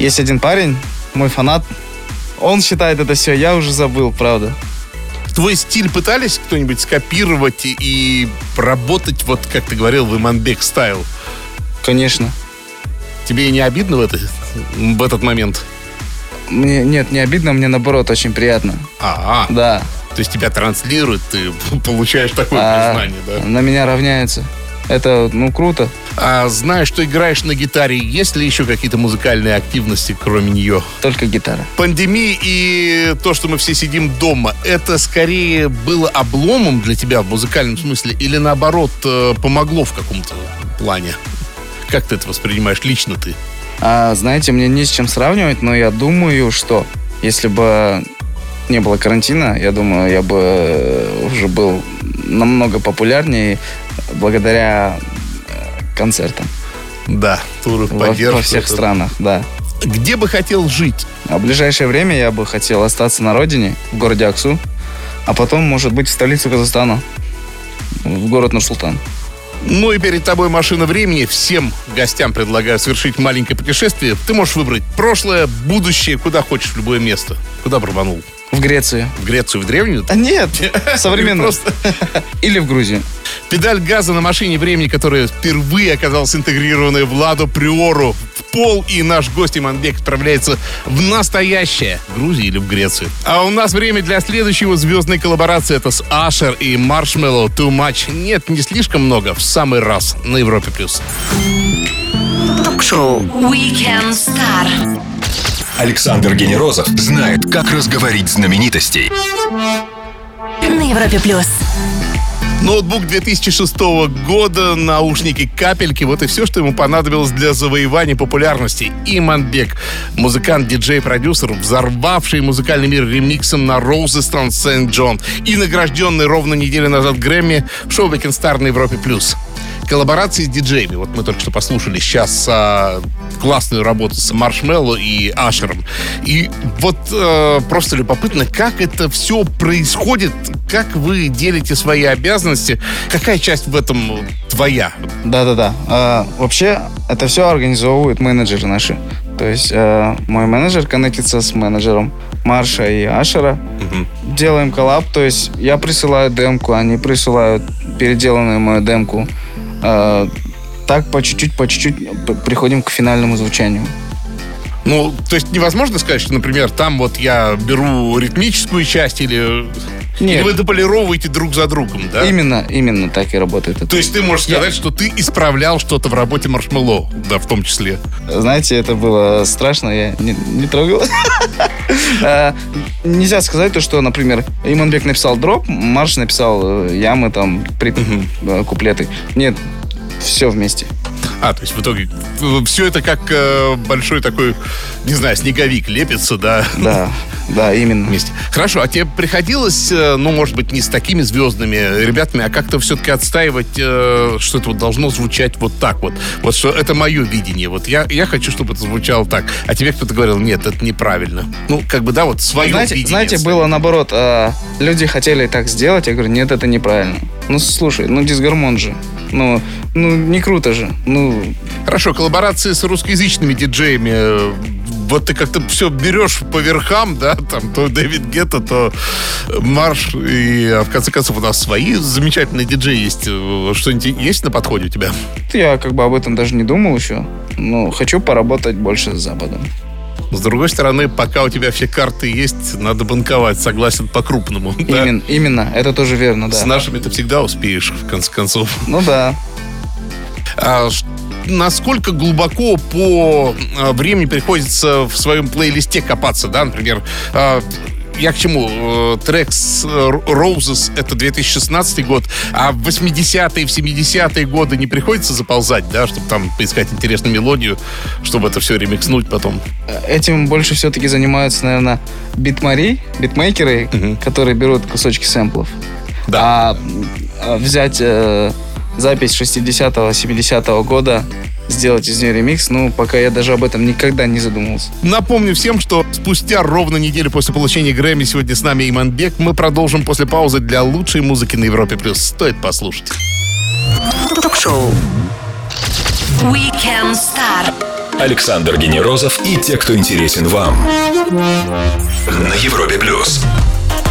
Есть 0.00 0.18
один 0.18 0.40
парень, 0.40 0.78
мой 1.12 1.28
фанат, 1.28 1.62
он 2.40 2.62
считает 2.62 3.00
это 3.00 3.12
все, 3.12 3.34
я 3.34 3.54
уже 3.54 3.70
забыл, 3.70 4.12
правда. 4.12 4.54
Твой 5.34 5.54
стиль 5.56 5.90
пытались 5.90 6.40
кто-нибудь 6.46 6.80
скопировать 6.80 7.60
и, 7.66 8.26
работать, 8.56 9.24
вот 9.24 9.40
как 9.52 9.64
ты 9.64 9.76
говорил, 9.76 10.06
в 10.06 10.16
Иманбек 10.16 10.62
стайл? 10.62 11.04
Конечно. 11.84 12.30
Тебе 13.26 13.50
не 13.50 13.60
обидно 13.60 13.98
в, 13.98 14.00
это, 14.00 14.18
в 14.74 15.02
этот 15.02 15.22
момент? 15.22 15.62
Мне, 16.48 16.82
нет, 16.82 17.12
не 17.12 17.18
обидно, 17.18 17.52
мне 17.52 17.68
наоборот 17.68 18.08
очень 18.08 18.32
приятно. 18.32 18.78
А, 19.00 19.46
Да. 19.50 19.82
то 20.14 20.18
есть 20.18 20.32
тебя 20.32 20.48
транслируют, 20.48 21.20
ты 21.30 21.52
получаешь 21.84 22.30
такое 22.30 22.58
А, 22.62 22.88
признание, 22.94 23.20
да? 23.26 23.46
На 23.46 23.58
меня 23.60 23.84
равняется. 23.84 24.44
Это, 24.90 25.30
ну, 25.32 25.52
круто. 25.52 25.88
А 26.16 26.48
знаешь, 26.48 26.88
что 26.88 27.04
играешь 27.04 27.44
на 27.44 27.54
гитаре, 27.54 27.96
есть 27.96 28.34
ли 28.34 28.44
еще 28.44 28.64
какие-то 28.64 28.98
музыкальные 28.98 29.54
активности, 29.54 30.16
кроме 30.20 30.50
нее? 30.50 30.82
Только 31.00 31.26
гитара. 31.26 31.64
Пандемия 31.76 32.36
и 32.42 33.14
то, 33.22 33.32
что 33.32 33.46
мы 33.46 33.56
все 33.56 33.72
сидим 33.72 34.12
дома, 34.18 34.56
это 34.64 34.98
скорее 34.98 35.68
было 35.68 36.08
обломом 36.08 36.80
для 36.80 36.96
тебя 36.96 37.22
в 37.22 37.28
музыкальном 37.28 37.78
смысле 37.78 38.16
или 38.18 38.36
наоборот 38.36 38.90
э, 39.04 39.34
помогло 39.40 39.84
в 39.84 39.92
каком-то 39.92 40.34
плане? 40.76 41.14
Как 41.88 42.04
ты 42.04 42.16
это 42.16 42.26
воспринимаешь 42.26 42.80
лично 42.82 43.14
ты? 43.14 43.36
А, 43.80 44.12
знаете, 44.16 44.50
мне 44.50 44.66
не 44.66 44.84
с 44.84 44.90
чем 44.90 45.06
сравнивать, 45.06 45.62
но 45.62 45.72
я 45.72 45.92
думаю, 45.92 46.50
что 46.50 46.84
если 47.22 47.46
бы 47.46 48.02
не 48.68 48.80
было 48.80 48.96
карантина, 48.96 49.56
я 49.56 49.70
думаю, 49.70 50.10
я 50.10 50.22
бы 50.22 50.36
э, 50.40 51.26
уже 51.26 51.46
был 51.46 51.80
намного 52.24 52.80
популярнее 52.80 53.58
благодаря 54.14 54.98
э, 55.48 55.96
концертам 55.96 56.46
Да, 57.06 57.40
туры 57.62 57.86
во, 57.86 58.06
поддержки. 58.06 58.36
во 58.36 58.42
всех 58.42 58.68
странах, 58.68 59.10
да. 59.18 59.42
Где 59.82 60.16
бы 60.16 60.28
хотел 60.28 60.68
жить? 60.68 61.06
А 61.28 61.38
в 61.38 61.42
ближайшее 61.42 61.86
время 61.88 62.16
я 62.16 62.30
бы 62.30 62.44
хотел 62.44 62.82
остаться 62.82 63.22
на 63.22 63.32
родине, 63.32 63.74
в 63.92 63.98
городе 63.98 64.26
Аксу, 64.26 64.58
а 65.26 65.32
потом, 65.34 65.62
может 65.62 65.92
быть, 65.92 66.08
в 66.08 66.10
столицу 66.10 66.50
Казахстана, 66.50 67.00
в 68.04 68.28
город 68.28 68.52
Нур-Султан. 68.52 68.98
Ну 69.62 69.92
и 69.92 69.98
перед 69.98 70.24
тобой 70.24 70.48
машина 70.48 70.86
времени. 70.86 71.26
Всем 71.26 71.72
гостям 71.94 72.32
предлагаю 72.32 72.78
совершить 72.78 73.18
маленькое 73.18 73.56
путешествие. 73.56 74.16
Ты 74.26 74.34
можешь 74.34 74.56
выбрать 74.56 74.82
прошлое, 74.96 75.46
будущее, 75.46 76.18
куда 76.18 76.42
хочешь, 76.42 76.70
в 76.72 76.76
любое 76.76 76.98
место. 76.98 77.36
Куда 77.62 77.78
рванул? 77.78 78.22
В 78.52 78.58
Грецию. 78.60 79.08
В 79.20 79.24
Грецию, 79.24 79.62
в 79.62 79.66
древнюю? 79.66 80.04
А 80.08 80.16
нет, 80.16 80.48
современно. 80.96 81.44
Просто 81.44 81.72
Или 82.42 82.58
в 82.58 82.66
Грузию. 82.66 83.02
педаль 83.48 83.80
газа 83.80 84.12
на 84.12 84.20
машине 84.20 84.58
времени, 84.58 84.88
которая 84.88 85.28
впервые 85.28 85.92
оказалась 85.92 86.34
интегрированной 86.34 87.04
в 87.04 87.12
Ладу 87.12 87.46
Приору 87.46 88.16
пол, 88.52 88.84
и 88.88 89.02
наш 89.02 89.28
гость 89.30 89.58
Иманбек 89.58 89.98
отправляется 89.98 90.58
в 90.86 91.00
настоящее 91.00 92.00
в 92.08 92.18
Грузию 92.18 92.46
или 92.46 92.58
в 92.58 92.66
Грецию. 92.68 93.10
А 93.24 93.42
у 93.44 93.50
нас 93.50 93.72
время 93.72 94.02
для 94.02 94.20
следующего 94.20 94.76
звездной 94.76 95.18
коллаборации. 95.18 95.76
Это 95.76 95.90
с 95.90 96.04
Ашер 96.10 96.52
и 96.60 96.76
Маршмеллоу 96.76 97.48
Too 97.48 97.70
Much. 97.70 98.12
Нет, 98.12 98.48
не 98.48 98.62
слишком 98.62 99.04
много, 99.04 99.34
в 99.34 99.42
самый 99.42 99.80
раз 99.80 100.16
на 100.24 100.36
Европе+. 100.38 100.70
плюс. 100.70 101.02
Ток-шоу. 102.64 103.20
Weekend 103.20 104.10
Star. 104.10 105.00
Александр 105.78 106.34
Генерозов 106.34 106.86
знает, 106.88 107.50
как 107.50 107.70
разговорить 107.70 108.28
знаменитостей. 108.28 109.10
На 110.62 110.90
Европе 110.90 111.18
плюс. 111.20 111.46
Ноутбук 112.62 113.06
2006 113.06 113.74
года, 114.26 114.74
наушники, 114.74 115.50
капельки. 115.56 116.04
Вот 116.04 116.22
и 116.22 116.26
все, 116.26 116.44
что 116.44 116.60
ему 116.60 116.74
понадобилось 116.74 117.30
для 117.30 117.54
завоевания 117.54 118.16
популярности. 118.16 118.92
Иманбек, 119.06 119.76
музыкант, 120.16 120.68
диджей, 120.68 121.00
продюсер, 121.00 121.54
взорвавший 121.54 122.42
музыкальный 122.42 122.86
мир 122.86 123.08
ремиксом 123.08 123.64
на 123.64 123.80
Роузестон 123.80 124.50
Сент-Джон 124.50 125.20
и 125.46 125.56
награжденный 125.56 126.26
ровно 126.26 126.52
неделю 126.52 126.90
назад 126.90 127.18
Грэмми 127.18 127.64
в 127.86 127.92
шоу 127.92 128.10
Weekend 128.10 128.38
Star 128.38 128.60
на 128.60 128.66
Европе+. 128.66 128.98
плюс. 128.98 129.36
Коллаборации 129.90 130.44
с 130.44 130.48
диджеями. 130.48 130.94
Вот 130.94 131.08
мы 131.16 131.24
только 131.24 131.40
что 131.40 131.50
послушали 131.50 131.98
сейчас 131.98 132.46
а, 132.48 133.02
классную 133.40 133.82
работу 133.82 134.14
с 134.14 134.32
Маршмелло 134.32 134.94
и 134.94 135.30
Ашером. 135.30 135.84
И 136.24 136.48
вот 136.78 136.96
э, 137.12 137.58
просто 137.68 137.96
любопытно, 137.96 138.46
как 138.46 138.80
это 138.80 139.10
все 139.10 139.44
происходит, 139.44 140.30
как 140.70 140.94
вы 140.94 141.26
делите 141.26 141.74
свои 141.74 142.04
обязанности, 142.04 142.80
какая 143.10 143.38
часть 143.38 143.66
в 143.66 143.74
этом 143.74 144.20
твоя? 144.48 144.92
Да-да-да. 145.24 145.74
А, 145.88 146.26
вообще, 146.38 146.82
это 147.08 147.26
все 147.26 147.48
организовывают 147.48 148.20
менеджеры 148.20 148.68
наши. 148.68 148.96
То 149.38 149.48
есть 149.48 149.72
э, 149.72 150.16
мой 150.28 150.46
менеджер 150.46 150.86
коннектится 150.86 151.40
с 151.40 151.54
менеджером 151.54 152.12
Марша 152.44 152.88
и 152.88 153.04
Ашера. 153.04 153.58
Делаем 154.36 154.70
коллаб, 154.70 155.04
то 155.12 155.24
есть 155.24 155.50
я 155.56 155.78
присылаю 155.78 156.30
демку, 156.30 156.74
они 156.74 156.96
присылают 156.96 157.62
переделанную 157.98 158.60
мою 158.60 158.82
демку. 158.82 159.26
Э, 159.82 160.28
так 160.86 161.10
по 161.10 161.22
чуть-чуть, 161.22 161.52
по 161.56 161.68
чуть-чуть 161.68 161.94
приходим 162.44 162.82
к 162.82 162.90
финальному 162.90 163.36
звучанию. 163.36 163.86
Ну, 164.84 165.14
то 165.28 165.36
есть 165.36 165.52
невозможно 165.52 165.98
сказать, 165.98 166.20
что, 166.20 166.32
например, 166.32 166.70
там 166.70 166.98
вот 166.98 167.18
я 167.18 167.56
беру 167.56 168.18
ритмическую 168.18 168.84
часть 168.84 169.20
или, 169.20 169.66
Нет. 170.20 170.36
или 170.36 170.42
вы 170.42 170.52
дополировываете 170.52 171.28
друг 171.28 171.54
за 171.54 171.66
другом, 171.66 172.02
да? 172.12 172.24
Именно, 172.26 172.64
именно 172.68 173.08
так 173.10 173.32
и 173.34 173.38
работает 173.38 173.78
это. 173.78 173.86
То 173.86 173.96
есть 173.96 174.12
ты 174.12 174.22
можешь 174.22 174.46
Я- 174.46 174.56
сказать, 174.56 174.74
что 174.74 174.90
ты 174.90 175.12
исправлял 175.16 175.78
что-то 175.78 176.08
в 176.08 176.14
работе 176.14 176.48
Маршмелло, 176.48 177.08
да, 177.28 177.38
в 177.38 177.46
том 177.46 177.62
числе. 177.62 177.98
Знаете, 178.28 178.76
это 178.76 178.94
было 178.94 179.44
страшно, 179.44 179.88
я 179.88 180.14
не, 180.18 180.32
не 180.34 180.66
трогал. 180.66 181.02
А, 182.22 182.54
Нельзя 183.02 183.40
сказать 183.40 183.72
то, 183.72 183.80
что, 183.80 184.00
например, 184.00 184.44
Иманбек 184.64 185.04
написал 185.04 185.36
дроп, 185.36 185.66
Марш 185.66 186.16
написал 186.18 186.60
э, 186.86 186.96
ямы, 186.96 187.30
там, 187.32 187.64
э, 187.80 188.64
куплеты. 188.64 189.08
Нет, 189.34 189.56
все 190.20 190.50
вместе. 190.50 190.86
А, 191.42 191.54
то 191.54 191.62
есть 191.62 191.74
в 191.74 191.80
итоге 191.80 192.08
все 192.66 192.86
это 192.86 193.00
как 193.02 193.20
э, 193.30 193.76
большой 193.86 194.20
такой, 194.20 194.54
не 195.06 195.14
знаю, 195.14 195.36
снеговик 195.36 195.88
лепится, 195.88 196.36
да? 196.36 196.66
Да, 196.78 197.10
да, 197.48 197.72
именно. 197.74 198.06
Вместе. 198.08 198.30
Хорошо, 198.50 198.82
а 198.82 198.88
тебе 198.88 199.06
приходилось, 199.06 199.90
э, 199.90 200.16
ну, 200.16 200.32
может 200.32 200.54
быть, 200.54 200.70
не 200.72 200.82
с 200.82 200.88
такими 200.88 201.22
звездными 201.22 202.04
ребятами, 202.04 202.44
а 202.44 202.50
как-то 202.50 202.78
все-таки 202.78 203.10
отстаивать, 203.10 203.78
э, 203.78 204.36
что 204.38 204.58
это 204.58 204.68
вот 204.68 204.78
должно 204.78 205.10
звучать 205.10 205.56
вот 205.56 205.72
так 205.78 206.00
вот? 206.02 206.12
Вот 206.42 206.54
что 206.54 206.70
это 206.70 206.94
мое 206.94 207.22
видение. 207.22 207.68
Вот 207.68 207.88
я, 207.88 208.06
я 208.10 208.26
хочу, 208.26 208.50
чтобы 208.50 208.74
это 208.74 208.82
звучало 208.82 209.24
так. 209.24 209.44
А 209.66 209.74
тебе 209.74 209.92
кто-то 209.92 210.14
говорил, 210.14 210.38
нет, 210.38 210.66
это 210.66 210.84
неправильно. 210.84 211.46
Ну, 211.68 211.82
как 211.88 212.04
бы, 212.04 212.12
да, 212.12 212.26
вот 212.26 212.40
свое 212.42 212.70
знаете, 212.70 212.94
видение. 212.94 213.08
Знаете, 213.08 213.38
было 213.44 213.66
наоборот. 213.66 214.10
э, 214.12 214.50
люди 214.78 215.06
хотели 215.06 215.46
так 215.46 215.68
сделать, 215.68 216.06
я 216.06 216.12
говорю, 216.12 216.30
нет, 216.30 216.52
это 216.52 216.66
неправильно. 216.66 217.16
Ну, 217.48 217.58
слушай, 217.58 218.06
ну, 218.06 218.22
дисгармон 218.22 218.78
же. 218.78 218.94
Ну, 219.32 219.60
ну, 219.94 220.16
не 220.16 220.40
круто 220.40 220.72
же. 220.72 220.92
Ну, 221.06 221.29
Хорошо, 221.84 222.14
коллаборации 222.14 222.72
с 222.72 222.84
русскоязычными 222.84 223.54
диджеями. 223.54 224.10
э, 224.12 224.52
Вот 225.08 225.24
ты 225.26 225.34
как-то 225.34 225.60
все 225.68 225.88
берешь 225.88 226.40
по 226.52 226.58
верхам, 226.58 227.16
да, 227.18 227.34
там 227.34 227.72
то 227.74 227.88
Дэвид 227.88 228.22
Гетта, 228.32 228.60
то 228.60 228.92
Марш, 229.60 230.14
и 230.14 230.66
а, 230.68 230.84
в 230.84 230.90
конце 230.90 231.10
концов 231.10 231.38
у 231.38 231.40
нас 231.40 231.60
свои 231.60 231.94
замечательные 231.94 232.64
диджеи 232.66 232.96
есть. 232.98 233.24
Э, 233.26 233.72
Что-нибудь 233.74 234.04
есть 234.22 234.44
на 234.44 234.50
подходе 234.50 234.86
у 234.86 234.88
тебя? 234.88 235.10
я 235.52 235.78
как 235.78 235.94
бы 235.94 236.04
об 236.04 236.14
этом 236.14 236.34
даже 236.36 236.54
не 236.54 236.62
думал 236.64 236.96
еще. 236.96 237.26
Ну, 237.56 237.90
хочу 237.90 238.20
поработать 238.20 238.76
больше 238.76 239.16
с 239.16 239.20
Западом. 239.22 239.60
С 240.32 240.40
другой 240.40 240.68
стороны, 240.68 241.08
пока 241.08 241.42
у 241.42 241.48
тебя 241.48 241.72
все 241.72 241.88
карты 241.88 242.30
есть, 242.30 242.78
надо 242.78 243.04
банковать, 243.04 243.60
согласен, 243.60 244.06
по-крупному. 244.06 244.72
да? 244.78 245.02
Именно, 245.02 245.22
именно, 245.26 245.72
это 245.74 245.92
тоже 245.92 246.14
верно, 246.14 246.48
да. 246.48 246.56
С 246.56 246.64
нашими 246.66 247.00
ты 247.00 247.10
всегда 247.10 247.42
успеешь, 247.42 247.90
в 247.90 248.06
конце 248.06 248.30
концов. 248.30 248.68
Ну 248.86 249.02
да. 249.02 249.34
А 250.56 250.88
насколько 251.46 252.12
глубоко 252.12 252.76
по 252.76 253.54
а, 253.78 253.92
времени 253.92 254.26
приходится 254.26 255.02
в 255.04 255.16
своем 255.16 255.48
плейлисте 255.48 256.02
копаться, 256.02 256.48
да, 256.48 256.64
например, 256.64 257.02
а, 257.32 257.62
я 258.18 258.32
к 258.32 258.36
чему? 258.36 258.68
Э, 258.70 259.16
Трек 259.24 259.50
с 259.50 259.82
э, 259.84 259.88
Roses 259.88 260.92
это 260.94 261.14
2016 261.14 262.06
год, 262.06 262.24
а 262.52 262.72
в 262.72 262.86
80-е, 262.86 263.64
в 263.64 263.70
70-е 263.70 264.46
годы 264.46 264.76
не 264.76 264.86
приходится 264.86 265.32
заползать, 265.32 265.88
да, 265.90 266.06
чтобы 266.06 266.26
там 266.28 266.50
поискать 266.58 266.88
интересную 266.92 267.34
мелодию, 267.34 267.78
чтобы 268.22 268.48
это 268.48 268.60
все 268.60 268.76
ремикснуть 268.76 269.30
потом. 269.30 269.58
Этим 270.06 270.48
больше 270.48 270.74
все-таки 270.74 271.08
занимаются, 271.08 271.64
наверное, 271.64 271.98
битмари, 272.36 273.00
битмейкеры, 273.18 273.88
Мгм. 273.90 274.16
которые 274.18 274.54
берут 274.54 274.84
кусочки 274.86 275.24
сэмплов. 275.24 275.68
Да. 276.28 276.40
А, 276.42 276.78
а 277.42 277.56
взять 277.56 277.98
э, 278.00 278.52
запись 279.00 279.40
60-го, 279.40 280.10
70-го 280.10 280.84
года, 280.84 281.24
сделать 281.68 282.08
из 282.08 282.20
нее 282.20 282.32
ремикс, 282.32 282.70
ну, 282.70 282.92
пока 282.92 283.18
я 283.18 283.30
даже 283.30 283.52
об 283.52 283.64
этом 283.64 283.86
никогда 283.86 284.26
не 284.26 284.40
задумывался. 284.40 284.90
Напомню 285.02 285.54
всем, 285.54 285.80
что 285.80 286.04
спустя 286.12 286.62
ровно 286.62 286.96
неделю 286.96 287.30
после 287.30 287.54
получения 287.54 287.92
Грэмми 287.92 288.24
сегодня 288.24 288.54
с 288.54 288.62
нами 288.62 288.88
Иманбек. 288.88 289.34
Мы 289.38 289.54
продолжим 289.54 290.04
после 290.04 290.26
паузы 290.26 290.60
для 290.60 290.82
лучшей 290.82 291.20
музыки 291.20 291.56
на 291.56 291.64
Европе+. 291.64 291.96
плюс. 291.96 292.20
Стоит 292.20 292.60
послушать. 292.60 293.08
Ток-шоу. 294.42 294.90
Weekend 296.42 297.14
Star. 297.14 297.72
Александр 298.18 298.76
Генерозов 298.78 299.40
и 299.46 299.56
те, 299.56 299.76
кто 299.76 299.96
интересен 299.96 300.46
вам. 300.46 300.76
На 301.30 302.54
Европе 302.54 302.98
плюс. 302.98 303.42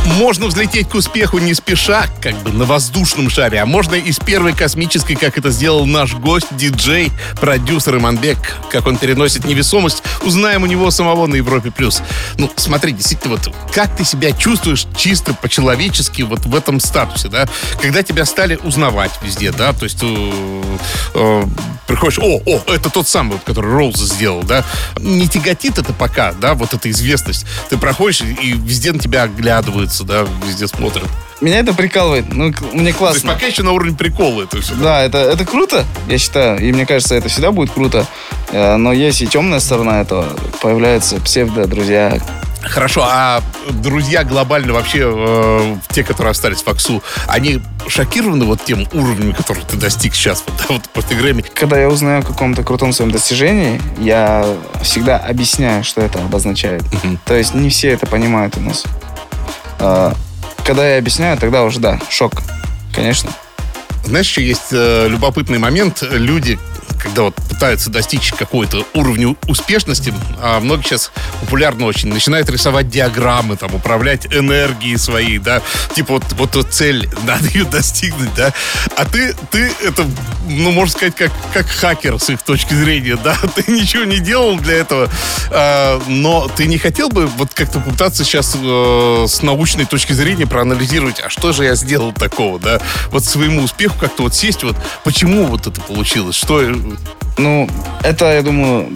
Можно 0.06 0.48
взлететь 0.48 0.89
к 0.89 0.96
успеху 0.96 1.38
не 1.39 1.53
спеша, 1.53 2.08
как 2.22 2.36
бы 2.41 2.51
на 2.51 2.65
воздушном 2.65 3.29
шаре, 3.29 3.60
а 3.62 3.65
можно 3.65 3.96
и 3.96 4.12
с 4.12 4.20
первой 4.20 4.53
космической, 4.53 5.15
как 5.15 5.38
это 5.38 5.51
сделал 5.51 5.86
наш 5.86 6.13
гость, 6.13 6.48
диджей, 6.51 7.12
продюсер 7.39 7.98
Иманбек. 7.98 8.38
Как 8.72 8.88
он 8.88 8.98
переносит 8.98 9.46
невесомость, 9.46 10.03
узнаем 10.24 10.63
у 10.63 10.65
него 10.65 10.91
самого 10.91 11.27
на 11.27 11.36
Европе+. 11.36 11.72
плюс. 11.72 12.01
Ну, 12.38 12.51
смотри, 12.56 12.91
действительно, 12.91 13.36
вот 13.36 13.53
как 13.74 13.96
ты 13.96 14.03
себя 14.03 14.32
чувствуешь 14.32 14.88
чисто 14.96 15.34
по-человечески 15.34 16.24
вот 16.24 16.46
в 16.46 16.56
этом 16.56 16.79
статусе, 16.79 17.29
да? 17.29 17.48
Когда 17.82 18.03
тебя 18.03 18.25
стали 18.25 18.58
узнавать 18.63 19.12
везде, 19.24 19.51
да? 19.51 19.74
То 19.74 19.86
есть 19.86 20.00
э, 20.01 20.77
э, 21.13 21.44
приходишь, 21.88 22.20
о, 22.20 22.41
о, 22.46 22.63
это 22.74 22.89
тот 22.89 23.08
самый, 23.08 23.34
вот, 23.34 23.44
который 23.44 23.72
Роуза 23.72 24.06
сделал, 24.06 24.44
да? 24.44 24.65
Не 25.00 25.27
тяготит 25.27 25.77
это 25.77 25.94
пока, 25.94 26.34
да, 26.34 26.53
вот 26.53 26.74
эта 26.74 26.89
известность. 26.89 27.46
Ты 27.70 27.77
проходишь, 27.77 28.22
и 28.22 28.53
везде 28.53 28.91
на 28.91 29.00
тебя 29.00 29.24
оглядываются, 29.24 29.99
да, 30.03 30.25
везде 30.46 30.68
смотрят. 30.68 31.07
Меня 31.42 31.59
это 31.59 31.74
прикалывает, 31.74 32.33
ну, 32.33 32.46
мне 32.46 32.53
То 32.53 32.75
есть 32.85 32.98
классно. 32.98 33.33
пока 33.33 33.46
еще 33.48 33.64
на 33.64 33.72
уровне 33.72 33.96
прикола 33.96 34.44
это 34.44 34.62
все. 34.62 34.74
Да, 34.75 35.01
это, 35.01 35.20
это 35.20 35.46
круто, 35.46 35.85
я 36.07 36.18
считаю, 36.18 36.59
и 36.59 36.72
мне 36.74 36.85
кажется, 36.85 37.16
это 37.16 37.29
всегда 37.29 37.51
будет 37.51 37.72
круто. 37.72 38.05
Э, 38.51 38.75
Но 38.75 38.92
есть 38.92 39.22
и 39.22 39.27
темная 39.27 39.59
сторона 39.59 40.01
этого. 40.01 40.25
Появляются 40.62 41.20
псевдо-друзья. 41.22 42.20
Хорошо, 42.62 43.05
а 43.09 43.42
друзья 43.70 44.25
глобально 44.25 44.74
вообще, 44.74 45.00
э, 45.05 45.77
те, 45.90 46.03
которые 46.03 46.31
остались 46.31 46.57
в 46.57 46.66
Факсу, 46.66 47.01
они 47.27 47.62
шокированы 47.88 48.44
вот 48.44 48.66
тем 48.66 48.85
уровнем, 48.92 49.33
который 49.33 49.64
ты 49.64 49.77
достиг 49.77 50.14
сейчас, 50.14 50.44
вот, 50.46 50.57
да, 50.57 50.66
вот 50.74 50.90
после 50.90 51.16
Грэмми? 51.16 51.46
Когда 51.53 51.79
я 51.79 51.88
узнаю 51.88 52.20
о 52.20 52.24
каком-то 52.24 52.64
крутом 52.64 52.92
своем 52.92 53.12
достижении, 53.12 53.81
я 53.98 54.46
всегда 54.81 55.18
объясняю, 55.18 55.85
что 55.85 56.01
это 56.01 56.20
обозначает. 56.20 56.83
То 57.25 57.33
есть 57.33 57.53
не 57.53 57.70
все 57.70 57.92
это 57.92 58.05
понимают 58.07 58.57
у 58.57 58.59
нас. 58.59 58.83
А, 59.79 60.13
Когда 60.65 60.87
я 60.87 60.98
объясняю, 61.00 61.37
тогда 61.37 61.63
уже 61.63 61.79
да, 61.79 62.00
шок, 62.09 62.33
конечно. 62.94 63.31
Знаешь, 64.05 64.27
еще 64.27 64.46
есть 64.46 64.72
э, 64.72 65.07
любопытный 65.07 65.59
момент. 65.59 66.01
Люди, 66.01 66.57
когда 66.97 67.23
вот 67.23 67.35
пытаются 67.35 67.89
достичь 67.89 68.31
какой-то 68.31 68.85
уровня 68.93 69.35
успешности, 69.47 70.13
а 70.41 70.59
многие 70.59 70.83
сейчас 70.83 71.11
популярно 71.41 71.85
очень, 71.85 72.11
начинают 72.13 72.49
рисовать 72.49 72.89
диаграммы, 72.89 73.57
там, 73.57 73.75
управлять 73.75 74.27
энергией 74.27 74.97
своей, 74.97 75.37
да, 75.37 75.61
типа 75.93 76.13
вот, 76.13 76.23
вот, 76.33 76.55
вот 76.55 76.73
цель, 76.73 77.09
надо 77.23 77.47
ее 77.47 77.65
достигнуть, 77.65 78.33
да, 78.35 78.53
а 78.95 79.05
ты, 79.05 79.35
ты 79.51 79.71
это, 79.83 80.05
ну, 80.47 80.71
можно 80.71 80.91
сказать, 80.91 81.15
как, 81.15 81.31
как 81.53 81.67
хакер 81.67 82.19
с 82.19 82.29
их 82.29 82.41
точки 82.41 82.73
зрения, 82.73 83.17
да, 83.21 83.35
ты 83.55 83.71
ничего 83.71 84.05
не 84.05 84.19
делал 84.19 84.57
для 84.57 84.75
этого, 84.75 85.09
а, 85.51 86.01
но 86.07 86.47
ты 86.47 86.65
не 86.65 86.77
хотел 86.77 87.09
бы 87.09 87.27
вот 87.27 87.53
как-то 87.53 87.79
попытаться 87.79 88.23
сейчас 88.23 88.55
э, 88.55 89.25
с 89.27 89.41
научной 89.41 89.85
точки 89.85 90.13
зрения 90.13 90.47
проанализировать, 90.47 91.19
а 91.19 91.29
что 91.29 91.51
же 91.51 91.65
я 91.65 91.75
сделал 91.75 92.13
такого, 92.13 92.59
да, 92.59 92.79
вот 93.11 93.23
своему 93.23 93.63
успеху 93.63 93.95
как-то 93.99 94.23
вот 94.23 94.33
сесть, 94.33 94.63
вот 94.63 94.75
почему 95.03 95.45
вот 95.45 95.67
это 95.67 95.79
получилось, 95.81 96.35
что... 96.35 96.59
э, 96.85 96.96
Ну, 97.37 97.70
это, 98.03 98.33
я 98.33 98.42
думаю, 98.42 98.87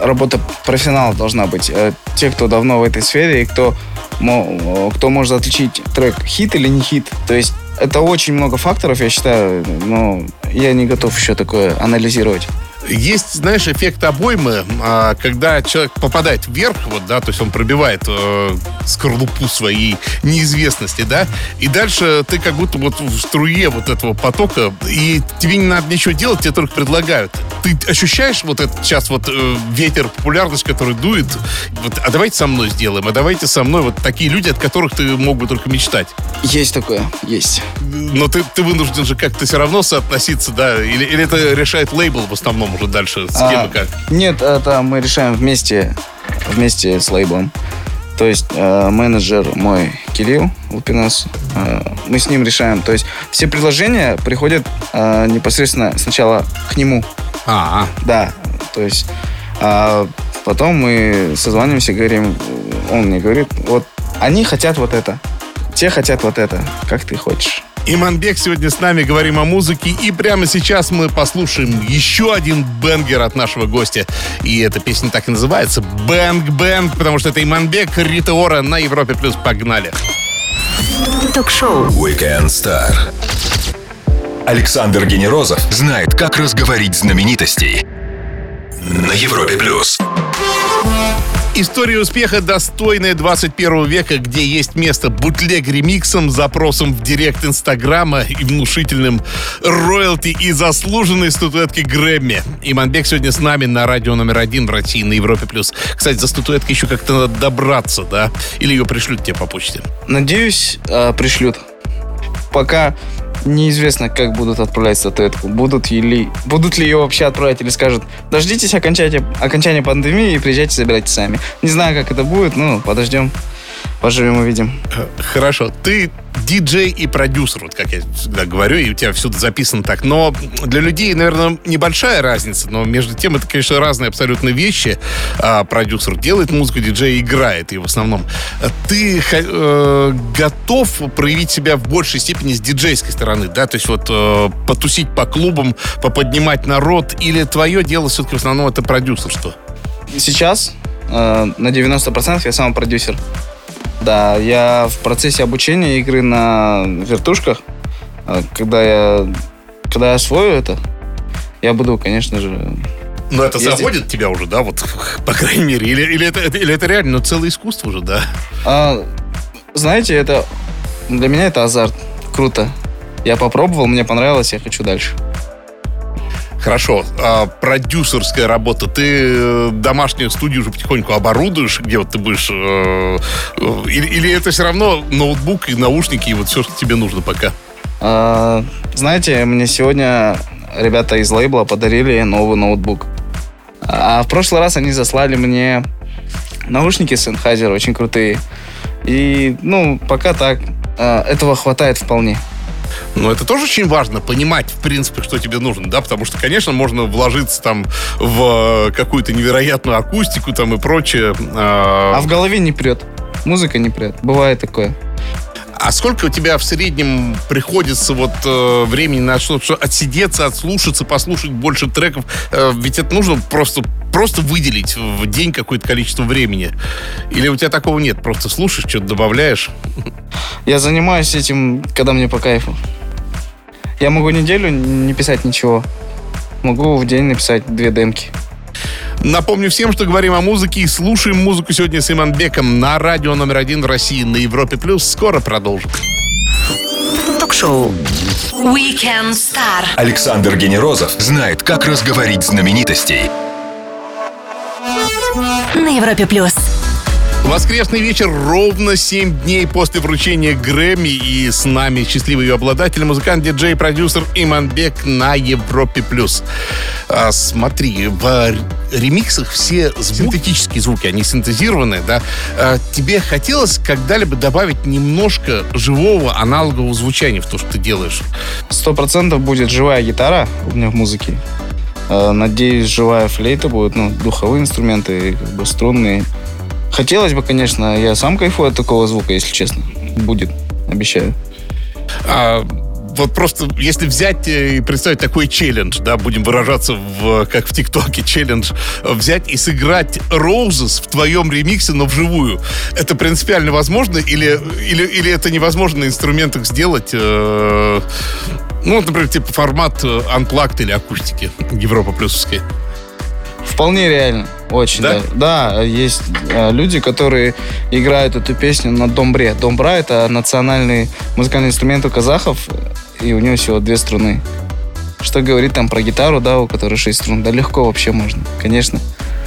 работа 0.00 0.38
профессионала 0.64 1.14
должна 1.14 1.46
быть. 1.46 1.70
Э, 1.74 1.92
Те, 2.16 2.30
кто 2.30 2.48
давно 2.48 2.78
в 2.80 2.82
этой 2.82 3.02
сфере, 3.02 3.42
и 3.42 3.46
кто, 3.46 3.74
мо- 4.20 4.90
кто 4.94 5.08
может 5.10 5.32
отличить 5.40 5.82
трек 5.94 6.22
хит 6.24 6.54
или 6.54 6.68
не 6.68 6.80
хит. 6.80 7.10
То 7.26 7.34
есть 7.34 7.52
это 7.80 8.00
очень 8.00 8.34
много 8.34 8.56
факторов, 8.56 9.00
я 9.00 9.08
считаю, 9.10 9.64
но 9.86 10.22
я 10.52 10.72
не 10.72 10.86
готов 10.86 11.16
еще 11.16 11.34
такое 11.34 11.74
анализировать. 11.80 12.46
Есть, 12.86 13.34
знаешь, 13.34 13.66
эффект 13.66 14.04
обоймы, 14.04 14.64
а, 14.80 15.14
когда 15.16 15.62
человек 15.62 15.92
попадает 15.94 16.46
вверх, 16.46 16.76
вот, 16.86 17.06
да, 17.06 17.20
то 17.20 17.28
есть 17.28 17.40
он 17.40 17.50
пробивает 17.50 18.04
э, 18.06 18.56
скорлупу 18.86 19.48
своей 19.48 19.96
неизвестности, 20.22 21.02
да, 21.02 21.26
и 21.58 21.66
дальше 21.66 22.24
ты 22.26 22.38
как 22.38 22.54
будто 22.54 22.78
вот 22.78 23.00
в 23.00 23.18
струе 23.18 23.68
вот 23.68 23.88
этого 23.88 24.14
потока, 24.14 24.72
и 24.88 25.20
тебе 25.40 25.56
не 25.56 25.66
надо 25.66 25.92
ничего 25.92 26.12
делать, 26.12 26.40
тебе 26.40 26.52
только 26.52 26.74
предлагают. 26.74 27.32
Ты 27.64 27.76
ощущаешь 27.88 28.44
вот 28.44 28.60
этот 28.60 28.84
сейчас 28.84 29.10
вот 29.10 29.28
э, 29.28 29.56
ветер, 29.72 30.08
популярность, 30.08 30.62
который 30.62 30.94
дует, 30.94 31.26
вот, 31.82 31.98
а 31.98 32.10
давайте 32.10 32.36
со 32.36 32.46
мной 32.46 32.70
сделаем, 32.70 33.06
а 33.08 33.12
давайте 33.12 33.48
со 33.48 33.64
мной, 33.64 33.82
вот 33.82 33.96
такие 33.96 34.30
люди, 34.30 34.50
от 34.50 34.58
которых 34.58 34.94
ты 34.94 35.02
мог 35.16 35.36
бы 35.36 35.48
только 35.48 35.68
мечтать. 35.68 36.08
Есть 36.44 36.74
такое, 36.74 37.02
есть. 37.22 37.60
Но 37.80 38.28
ты, 38.28 38.44
ты 38.54 38.62
вынужден 38.62 39.04
же 39.04 39.16
как-то 39.16 39.46
все 39.46 39.58
равно 39.58 39.82
соотноситься, 39.82 40.52
да, 40.52 40.82
или, 40.82 41.04
или 41.04 41.24
это 41.24 41.54
решает 41.54 41.92
лейбл 41.92 42.20
в 42.20 42.32
основном 42.32 42.67
уже 42.74 42.86
дальше, 42.86 43.26
с 43.28 43.32
кем 43.32 43.60
А, 43.60 43.64
и 43.66 43.68
как? 43.68 43.88
Нет, 44.10 44.42
это 44.42 44.82
мы 44.82 45.00
решаем 45.00 45.34
вместе, 45.34 45.94
вместе 46.50 47.00
с 47.00 47.10
лейблом. 47.10 47.50
То 48.16 48.24
есть 48.24 48.46
э, 48.54 48.88
менеджер 48.90 49.46
мой 49.54 49.92
Кирилл 50.12 50.50
Лупинас, 50.70 51.26
э, 51.54 51.82
мы 52.08 52.18
с 52.18 52.28
ним 52.28 52.42
решаем. 52.42 52.82
То 52.82 52.92
есть 52.92 53.06
все 53.30 53.46
предложения 53.46 54.16
приходят 54.16 54.66
э, 54.92 55.26
непосредственно 55.28 55.96
сначала 55.96 56.44
к 56.68 56.76
нему. 56.76 57.04
А, 57.46 57.86
Да, 58.04 58.32
то 58.74 58.82
есть 58.82 59.06
а 59.60 60.06
потом 60.44 60.76
мы 60.76 61.34
созваниваемся, 61.36 61.92
говорим, 61.92 62.36
он 62.90 63.06
мне 63.06 63.18
говорит, 63.18 63.48
вот 63.66 63.86
они 64.20 64.44
хотят 64.44 64.78
вот 64.78 64.94
это, 64.94 65.18
те 65.74 65.90
хотят 65.90 66.22
вот 66.22 66.38
это, 66.38 66.60
как 66.88 67.04
ты 67.04 67.16
хочешь. 67.16 67.62
Иманбек 67.90 68.36
сегодня 68.36 68.68
с 68.68 68.80
нами, 68.80 69.02
говорим 69.02 69.38
о 69.38 69.46
музыке, 69.46 69.88
и 69.88 70.12
прямо 70.12 70.44
сейчас 70.44 70.90
мы 70.90 71.08
послушаем 71.08 71.80
еще 71.88 72.34
один 72.34 72.62
бенгер 72.82 73.22
от 73.22 73.34
нашего 73.34 73.64
гостя. 73.64 74.04
И 74.42 74.60
эта 74.60 74.78
песня 74.78 75.08
так 75.08 75.26
и 75.26 75.30
называется 75.30 75.80
«Бэнг 75.80 76.50
Бэнг», 76.50 76.98
потому 76.98 77.18
что 77.18 77.30
это 77.30 77.42
Иманбек 77.42 77.96
Рита 77.96 78.34
Ора 78.34 78.60
на 78.60 78.76
Европе+. 78.76 79.14
плюс. 79.14 79.36
Погнали! 79.42 79.90
Ток-шоу. 81.32 81.86
Weekend 81.86 82.48
Star. 82.48 82.92
Александр 84.46 85.06
Генерозов 85.06 85.60
знает, 85.70 86.14
как 86.14 86.36
разговорить 86.36 86.94
знаменитостей. 86.94 87.86
На 88.82 89.12
Европе 89.12 89.56
плюс. 89.56 89.98
История 91.60 91.98
успеха 91.98 92.40
достойная 92.40 93.14
21 93.14 93.86
века, 93.86 94.18
где 94.18 94.46
есть 94.46 94.76
место 94.76 95.10
бутлег-ремиксом, 95.10 96.30
запросом 96.30 96.94
в 96.94 97.02
директ 97.02 97.44
Инстаграма 97.44 98.20
и 98.20 98.44
внушительным 98.44 99.20
роялти 99.64 100.36
и 100.38 100.52
заслуженной 100.52 101.32
статуэтки 101.32 101.80
Грэмми. 101.80 102.44
Иманбек 102.62 103.08
сегодня 103.08 103.32
с 103.32 103.40
нами 103.40 103.66
на 103.66 103.88
радио 103.88 104.14
номер 104.14 104.38
один 104.38 104.68
в 104.68 104.70
России 104.70 105.02
на 105.02 105.14
Европе+. 105.14 105.46
плюс. 105.46 105.74
Кстати, 105.96 106.18
за 106.18 106.28
статуэткой 106.28 106.76
еще 106.76 106.86
как-то 106.86 107.22
надо 107.22 107.40
добраться, 107.40 108.04
да? 108.04 108.30
Или 108.60 108.74
ее 108.74 108.84
пришлют 108.84 109.24
тебе 109.24 109.34
по 109.34 109.46
почте? 109.46 109.82
Надеюсь, 110.06 110.78
э, 110.88 111.12
пришлют. 111.12 111.58
Пока 112.52 112.94
неизвестно, 113.44 114.08
как 114.08 114.32
будут 114.32 114.60
отправлять 114.60 114.98
статуэтку. 114.98 115.48
Будут 115.48 115.90
ли, 115.90 116.28
будут 116.46 116.78
ли 116.78 116.84
ее 116.84 116.98
вообще 116.98 117.26
отправлять 117.26 117.60
или 117.60 117.68
скажут, 117.70 118.02
дождитесь 118.30 118.74
окончания, 118.74 119.22
окончания 119.40 119.82
пандемии 119.82 120.34
и 120.34 120.38
приезжайте, 120.38 120.74
забирайте 120.74 121.08
сами. 121.08 121.38
Не 121.62 121.68
знаю, 121.70 121.94
как 122.00 122.10
это 122.10 122.24
будет, 122.24 122.56
ну, 122.56 122.80
подождем. 122.80 123.30
Поживем, 124.00 124.38
увидим. 124.38 124.72
Хорошо. 125.18 125.72
Ты 125.82 126.10
диджей 126.48 126.88
и 126.88 127.06
продюсер, 127.06 127.62
вот 127.62 127.74
как 127.74 127.92
я 127.92 128.00
всегда 128.16 128.46
говорю, 128.46 128.78
и 128.78 128.90
у 128.90 128.94
тебя 128.94 129.12
всюду 129.12 129.38
записано 129.38 129.82
так. 129.82 130.02
Но 130.02 130.34
для 130.64 130.80
людей, 130.80 131.12
наверное, 131.12 131.58
небольшая 131.66 132.22
разница, 132.22 132.70
но 132.70 132.84
между 132.84 133.14
тем 133.14 133.36
это, 133.36 133.46
конечно, 133.46 133.78
разные 133.78 134.08
абсолютно 134.08 134.48
вещи. 134.48 134.98
А, 135.38 135.64
продюсер 135.64 136.16
делает 136.16 136.50
музыку, 136.50 136.80
диджей 136.80 137.20
играет, 137.20 137.72
и 137.74 137.78
в 137.78 137.84
основном. 137.84 138.24
Ты 138.88 139.22
э, 139.30 140.14
готов 140.36 140.88
проявить 141.14 141.50
себя 141.50 141.76
в 141.76 141.86
большей 141.86 142.18
степени 142.18 142.54
с 142.54 142.60
диджейской 142.60 143.12
стороны, 143.12 143.48
да? 143.48 143.66
То 143.66 143.76
есть 143.76 143.88
вот 143.88 144.06
э, 144.08 144.48
потусить 144.66 145.14
по 145.14 145.26
клубам, 145.26 145.76
поподнимать 146.02 146.66
народ, 146.66 147.14
или 147.20 147.44
твое 147.44 147.84
дело 147.84 148.08
все-таки 148.08 148.36
в 148.36 148.38
основном 148.38 148.68
это 148.68 148.80
продюсерство? 148.80 149.54
Сейчас 150.16 150.72
э, 151.10 151.52
на 151.58 151.68
90% 151.68 152.40
я 152.42 152.52
сам 152.52 152.72
продюсер. 152.72 153.16
Да, 154.08 154.36
я 154.36 154.88
в 154.88 155.00
процессе 155.00 155.42
обучения 155.42 155.98
игры 155.98 156.22
на 156.22 156.84
вертушках. 156.86 157.60
А, 158.24 158.40
когда 158.56 158.82
я, 158.82 159.34
когда 159.82 160.08
я 160.08 160.14
освою 160.14 160.54
это, 160.54 160.78
я 161.60 161.74
буду, 161.74 161.98
конечно 161.98 162.40
же... 162.40 162.74
Но 163.30 163.44
это 163.44 163.58
ездить. 163.58 163.76
заводит 163.76 164.08
тебя 164.08 164.30
уже, 164.30 164.46
да, 164.46 164.62
вот, 164.62 164.82
по 165.26 165.34
крайней 165.34 165.64
мере? 165.64 165.86
Или, 165.86 166.14
или, 166.14 166.26
это, 166.26 166.40
или 166.40 166.72
это 166.72 166.86
реально 166.86 167.18
ну, 167.18 167.18
целое 167.18 167.50
искусство 167.50 167.90
уже, 167.90 168.00
да? 168.00 168.22
А, 168.64 169.04
знаете, 169.74 170.14
это... 170.14 170.46
Для 171.10 171.28
меня 171.28 171.48
это 171.48 171.64
азарт. 171.64 171.92
Круто. 172.34 172.70
Я 173.26 173.36
попробовал, 173.36 173.86
мне 173.88 174.06
понравилось, 174.06 174.54
я 174.54 174.58
хочу 174.58 174.84
дальше. 174.84 175.16
Хорошо. 176.60 177.04
А, 177.20 177.46
продюсерская 177.46 178.46
работа. 178.46 178.88
Ты 178.88 179.02
э, 179.04 179.70
домашнюю 179.72 180.30
студию 180.30 180.62
уже 180.62 180.70
потихоньку 180.70 181.12
оборудуешь, 181.12 181.80
где 181.80 181.98
вот 181.98 182.10
ты 182.10 182.18
будешь... 182.18 182.48
Э, 182.50 183.18
э, 183.56 183.82
или, 183.86 184.06
или 184.06 184.30
это 184.32 184.50
все 184.50 184.64
равно 184.64 185.04
ноутбук 185.10 185.68
и 185.68 185.74
наушники, 185.74 186.30
и 186.30 186.34
вот 186.34 186.48
все, 186.48 186.62
что 186.62 186.72
тебе 186.74 186.96
нужно 186.96 187.20
пока? 187.20 187.52
А, 188.00 188.64
знаете, 188.94 189.44
мне 189.44 189.66
сегодня 189.66 190.36
ребята 190.76 191.16
из 191.16 191.30
лейбла 191.30 191.64
подарили 191.64 192.22
новый 192.22 192.56
ноутбук. 192.56 193.06
А 193.80 194.22
в 194.22 194.28
прошлый 194.28 194.60
раз 194.60 194.76
они 194.76 194.92
заслали 194.92 195.36
мне 195.36 195.84
наушники 196.68 197.14
Sennheiser, 197.14 197.72
очень 197.72 197.94
крутые. 197.94 198.38
И, 199.04 199.56
ну, 199.62 199.98
пока 200.08 200.34
так. 200.34 200.58
А, 200.98 201.22
этого 201.22 201.54
хватает 201.54 201.98
вполне. 201.98 202.36
Но 203.14 203.30
это 203.30 203.44
тоже 203.44 203.64
очень 203.64 203.86
важно, 203.86 204.20
понимать, 204.20 204.70
в 204.70 204.80
принципе, 204.80 205.22
что 205.22 205.38
тебе 205.38 205.58
нужно, 205.58 205.90
да, 205.90 206.00
потому 206.00 206.24
что, 206.24 206.38
конечно, 206.38 206.72
можно 206.72 207.04
вложиться 207.04 207.62
там 207.62 207.86
в 208.18 208.88
э, 208.88 208.92
какую-то 208.92 209.32
невероятную 209.32 209.98
акустику 209.98 210.52
там 210.52 210.74
и 210.74 210.78
прочее. 210.78 211.34
А, 211.54 212.14
а 212.16 212.20
в 212.20 212.26
голове 212.26 212.58
не 212.58 212.72
прет. 212.72 213.04
Музыка 213.44 213.78
не 213.78 213.90
прет. 213.90 214.16
Бывает 214.22 214.60
такое. 214.60 214.94
А 215.80 215.92
сколько 215.92 216.26
у 216.26 216.28
тебя 216.28 216.58
в 216.58 216.64
среднем 216.64 217.36
приходится 217.48 218.12
вот 218.12 218.32
э, 218.44 218.84
времени 218.84 219.20
на 219.20 219.38
что, 219.38 219.60
что 219.60 219.74
отсидеться, 219.74 220.46
отслушаться, 220.46 221.04
послушать 221.04 221.52
больше 221.52 221.88
треков? 221.88 222.24
Э, 222.50 222.72
ведь 222.74 222.98
это 222.98 223.14
нужно 223.14 223.40
просто 223.50 223.82
просто 224.12 224.40
выделить 224.40 224.96
в 224.96 225.26
день 225.26 225.52
какое-то 225.52 225.86
количество 225.86 226.24
времени? 226.24 226.70
Или 227.30 227.48
у 227.48 227.56
тебя 227.56 227.68
такого 227.68 227.98
нет? 228.00 228.22
Просто 228.22 228.48
слушаешь, 228.48 228.88
что-то 228.88 229.06
добавляешь? 229.06 229.70
Я 230.66 230.78
занимаюсь 230.78 231.34
этим, 231.34 231.84
когда 231.94 232.12
мне 232.12 232.28
по 232.28 232.38
кайфу. 232.38 232.74
Я 234.00 234.10
могу 234.10 234.30
неделю 234.30 234.70
не 234.70 235.14
писать 235.14 235.44
ничего. 235.44 235.84
Могу 236.62 236.96
в 236.96 237.06
день 237.06 237.24
написать 237.24 237.62
две 237.66 237.90
демки. 237.90 238.28
Напомню 239.22 239.70
всем, 239.70 239.92
что 239.92 240.04
говорим 240.04 240.34
о 240.34 240.40
музыке 240.40 240.80
и 240.80 240.86
слушаем 240.86 241.38
музыку 241.38 241.72
сегодня 241.72 242.00
с 242.00 242.10
Иманбеком 242.10 242.80
на 242.80 242.98
радио 242.98 243.34
номер 243.34 243.58
один 243.58 243.82
в 243.82 243.86
России 243.86 244.22
на 244.22 244.36
Европе+. 244.36 244.76
плюс. 244.76 245.04
Скоро 245.04 245.40
продолжим. 245.40 245.90
Ток-шоу 247.40 247.92
Weekend 248.52 249.32
Star. 249.32 249.84
Александр 249.96 250.56
Генерозов 250.56 251.12
знает, 251.18 251.62
как 251.62 251.86
разговорить 251.86 252.44
знаменитостей. 252.44 253.30
На 255.74 255.88
Европе+. 255.96 256.26
плюс. 256.26 256.54
Воскресный 257.44 258.00
вечер 258.00 258.30
ровно 258.30 258.96
7 258.96 259.40
дней 259.40 259.66
после 259.66 260.00
вручения 260.00 260.54
Грэмми. 260.54 261.08
И 261.08 261.50
с 261.50 261.64
нами 261.64 262.04
счастливый 262.04 262.46
ее 262.46 262.54
обладатель, 262.54 263.04
музыкант, 263.04 263.42
диджей, 263.42 263.74
продюсер 263.74 264.24
Иманбек 264.34 265.04
на 265.04 265.34
Европе+. 265.34 266.02
плюс. 266.02 266.42
А, 267.08 267.32
смотри, 267.32 268.08
в 268.08 268.54
ремиксах 268.92 269.50
все 269.50 269.92
синтетические 270.00 270.80
звуки, 270.82 271.06
они 271.06 271.22
синтезированные, 271.22 272.02
да? 272.06 272.22
А, 272.56 272.78
тебе 272.92 273.20
хотелось 273.20 273.78
когда-либо 273.78 274.36
добавить 274.36 274.86
немножко 274.86 275.64
живого 275.74 276.36
аналогового 276.36 276.94
звучания 276.94 277.40
в 277.40 277.46
то, 277.46 277.58
что 277.58 277.72
ты 277.72 277.78
делаешь? 277.78 278.20
Сто 278.70 278.94
процентов 278.94 279.40
будет 279.40 279.70
живая 279.70 280.02
гитара 280.02 280.48
у 280.70 280.76
меня 280.76 280.90
в 280.90 280.94
музыке. 280.94 281.38
А, 282.08 282.32
надеюсь, 282.32 282.86
живая 282.86 283.28
флейта 283.28 283.68
будет, 283.68 283.94
ну, 283.96 284.10
духовые 284.10 284.62
инструменты, 284.62 285.32
как 285.32 285.48
бы 285.50 285.66
струнные. 285.66 286.24
Хотелось 286.92 287.34
бы, 287.34 287.42
конечно, 287.42 287.96
я 287.98 288.14
сам 288.14 288.36
кайфую 288.36 288.70
от 288.70 288.76
такого 288.76 289.06
звука, 289.06 289.32
если 289.32 289.52
честно. 289.52 289.82
Будет, 290.18 290.50
обещаю. 290.90 291.34
А, 292.26 292.66
вот 293.18 293.34
просто, 293.34 293.68
если 293.78 294.06
взять 294.06 294.46
и 294.48 294.80
представить 294.80 295.18
такой 295.18 295.48
челлендж, 295.48 295.98
да, 296.00 296.16
будем 296.16 296.44
выражаться 296.44 296.94
в, 296.94 297.46
как 297.46 297.66
в 297.66 297.72
ТикТоке, 297.72 298.22
челлендж, 298.22 298.72
взять 299.02 299.48
и 299.48 299.56
сыграть 299.56 300.18
Roses 300.30 301.02
в 301.02 301.08
твоем 301.08 301.52
ремиксе, 301.52 301.92
но 301.92 302.06
вживую, 302.06 302.60
это 302.96 303.14
принципиально 303.14 303.72
возможно 303.72 304.18
или, 304.18 304.60
или, 304.88 305.04
или 305.04 305.32
это 305.32 305.50
невозможно 305.50 306.00
на 306.00 306.04
инструментах 306.04 306.64
сделать? 306.64 307.10
Э, 307.12 308.00
ну, 308.84 309.00
например, 309.00 309.28
типа 309.28 309.52
формат 309.52 310.04
Unplugged 310.04 310.80
или 310.80 310.92
акустики 310.92 311.50
Европа 311.72 312.12
плюсовской. 312.12 312.60
Вполне 313.78 314.08
реально. 314.08 314.48
Очень, 314.72 315.02
да? 315.02 315.20
Да, 315.36 315.70
да 315.76 315.82
есть 315.82 316.22
э, 316.50 316.72
люди, 316.72 316.98
которые 316.98 317.54
играют 317.92 318.34
эту 318.34 318.52
песню 318.52 318.90
на 318.90 319.08
домбре. 319.08 319.54
Домбра— 319.54 319.90
это 319.98 320.26
национальный 320.26 321.08
музыкальный 321.36 321.68
инструмент 321.68 322.04
у 322.04 322.10
казахов, 322.10 322.68
и 323.20 323.32
у 323.32 323.38
него 323.38 323.54
всего 323.54 323.78
две 323.78 323.96
струны. 323.96 324.40
Что 325.20 325.42
говорит 325.42 325.74
там 325.74 325.88
про 325.88 326.02
гитару, 326.02 326.40
да, 326.40 326.58
у 326.58 326.66
которой 326.66 326.96
шесть 326.96 327.20
струн? 327.20 327.44
Да 327.44 327.52
легко 327.52 327.84
вообще 327.84 328.10
можно, 328.10 328.42
конечно. 328.60 328.98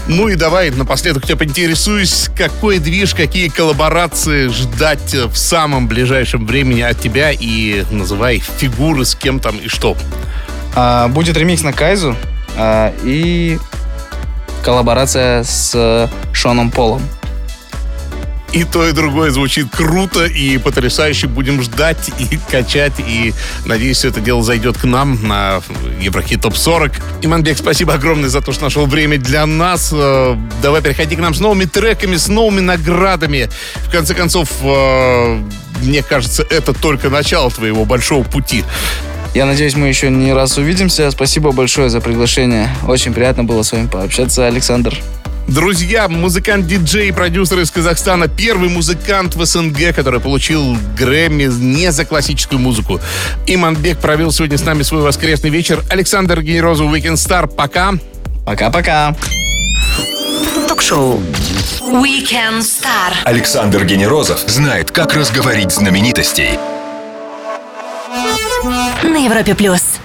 Ну 0.08 0.30
и 0.30 0.36
давай 0.36 0.70
напоследок 0.70 1.26
тебя 1.26 1.36
поинтересуюсь, 1.36 2.30
какой 2.34 2.80
движ, 2.80 3.14
какие 3.14 3.50
коллаборации 3.50 4.48
ждать 4.48 5.14
в 5.14 5.36
самом 5.36 5.90
ближайшем 5.90 6.48
времени 6.48 6.80
от 6.80 6.98
тебя 6.98 7.32
и 7.38 7.84
называй 7.92 8.40
фигуры 8.40 9.04
с 9.04 9.14
кем 9.14 9.42
там 9.42 9.58
и 9.58 9.68
что. 9.68 9.98
А, 10.74 11.10
будет 11.10 11.36
ремикс 11.36 11.64
на 11.64 11.74
Кайзу 11.74 12.16
а, 12.56 12.94
и 13.04 13.60
коллаборация 14.64 15.44
с 15.44 16.10
Шоном 16.34 16.72
Полом. 16.72 17.02
И 18.54 18.66
то, 18.66 18.86
и 18.86 18.92
другое 18.92 19.32
звучит 19.32 19.68
круто 19.72 20.26
и 20.26 20.58
потрясающе. 20.58 21.28
Будем 21.28 21.62
ждать 21.62 22.12
и 22.20 22.38
качать. 22.52 22.94
И 23.00 23.34
надеюсь, 23.66 24.04
это 24.04 24.20
дело 24.20 24.44
зайдет 24.44 24.78
к 24.78 24.84
нам 24.84 25.26
на 25.26 25.62
Еврохит 26.02 26.42
Топ 26.42 26.58
40. 26.58 26.92
Иманбек, 27.22 27.58
спасибо 27.58 27.94
огромное 27.94 28.30
за 28.30 28.42
то, 28.42 28.52
что 28.52 28.66
нашел 28.66 28.86
время 28.86 29.18
для 29.18 29.46
нас. 29.46 29.92
Э, 29.94 30.36
давай 30.62 30.82
переходи 30.82 31.16
к 31.16 31.20
нам 31.20 31.34
с 31.34 31.40
новыми 31.40 31.64
треками, 31.64 32.18
с 32.18 32.28
новыми 32.28 32.60
наградами. 32.60 33.50
В 33.88 33.90
конце 33.90 34.14
концов, 34.14 34.50
э, 34.62 35.42
мне 35.82 36.04
кажется, 36.04 36.46
это 36.50 36.74
только 36.74 37.10
начало 37.10 37.52
твоего 37.52 37.86
большого 37.86 38.24
пути. 38.24 38.66
Я 39.34 39.46
надеюсь, 39.46 39.76
мы 39.76 39.88
еще 39.88 40.10
не 40.10 40.34
раз 40.34 40.58
увидимся. 40.58 41.10
Спасибо 41.10 41.54
большое 41.54 41.90
за 41.90 42.02
приглашение. 42.02 42.70
Очень 42.86 43.14
приятно 43.14 43.46
было 43.46 43.64
с 43.64 43.72
вами 43.72 43.88
пообщаться, 43.88 44.46
Александр. 44.46 44.98
Друзья, 45.48 46.08
музыкант-диджей 46.08 47.10
и 47.10 47.12
продюсер 47.12 47.60
из 47.60 47.72
Казахстана, 47.72 48.28
первый 48.28 48.70
музыкант 48.70 49.36
в 49.36 49.46
СНГ, 49.46 49.96
который 49.96 50.20
получил 50.20 50.78
Грэмми 50.98 51.46
не 51.46 51.92
за 51.92 52.06
классическую 52.06 52.60
музыку. 52.60 53.00
Иманбек 53.48 54.00
провел 54.00 54.32
сегодня 54.32 54.58
с 54.58 54.66
нами 54.66 54.84
свой 54.84 55.02
воскресный 55.02 55.50
вечер. 55.50 55.82
Александр 55.90 56.42
Генерозов, 56.42 56.94
Weekend 56.94 57.16
Star. 57.16 57.48
Пока. 57.48 57.94
Пока-пока. 58.46 59.16
Ток-шоу 60.68 61.22
Weekend 61.82 62.60
Star. 62.60 63.14
Александр 63.24 63.86
Генерозов 63.86 64.42
знает, 64.46 64.92
как 64.92 65.14
разговорить 65.14 65.72
знаменитостей. 65.72 66.60
На 68.64 69.18
Европе 69.26 69.56
плюс. 69.56 70.00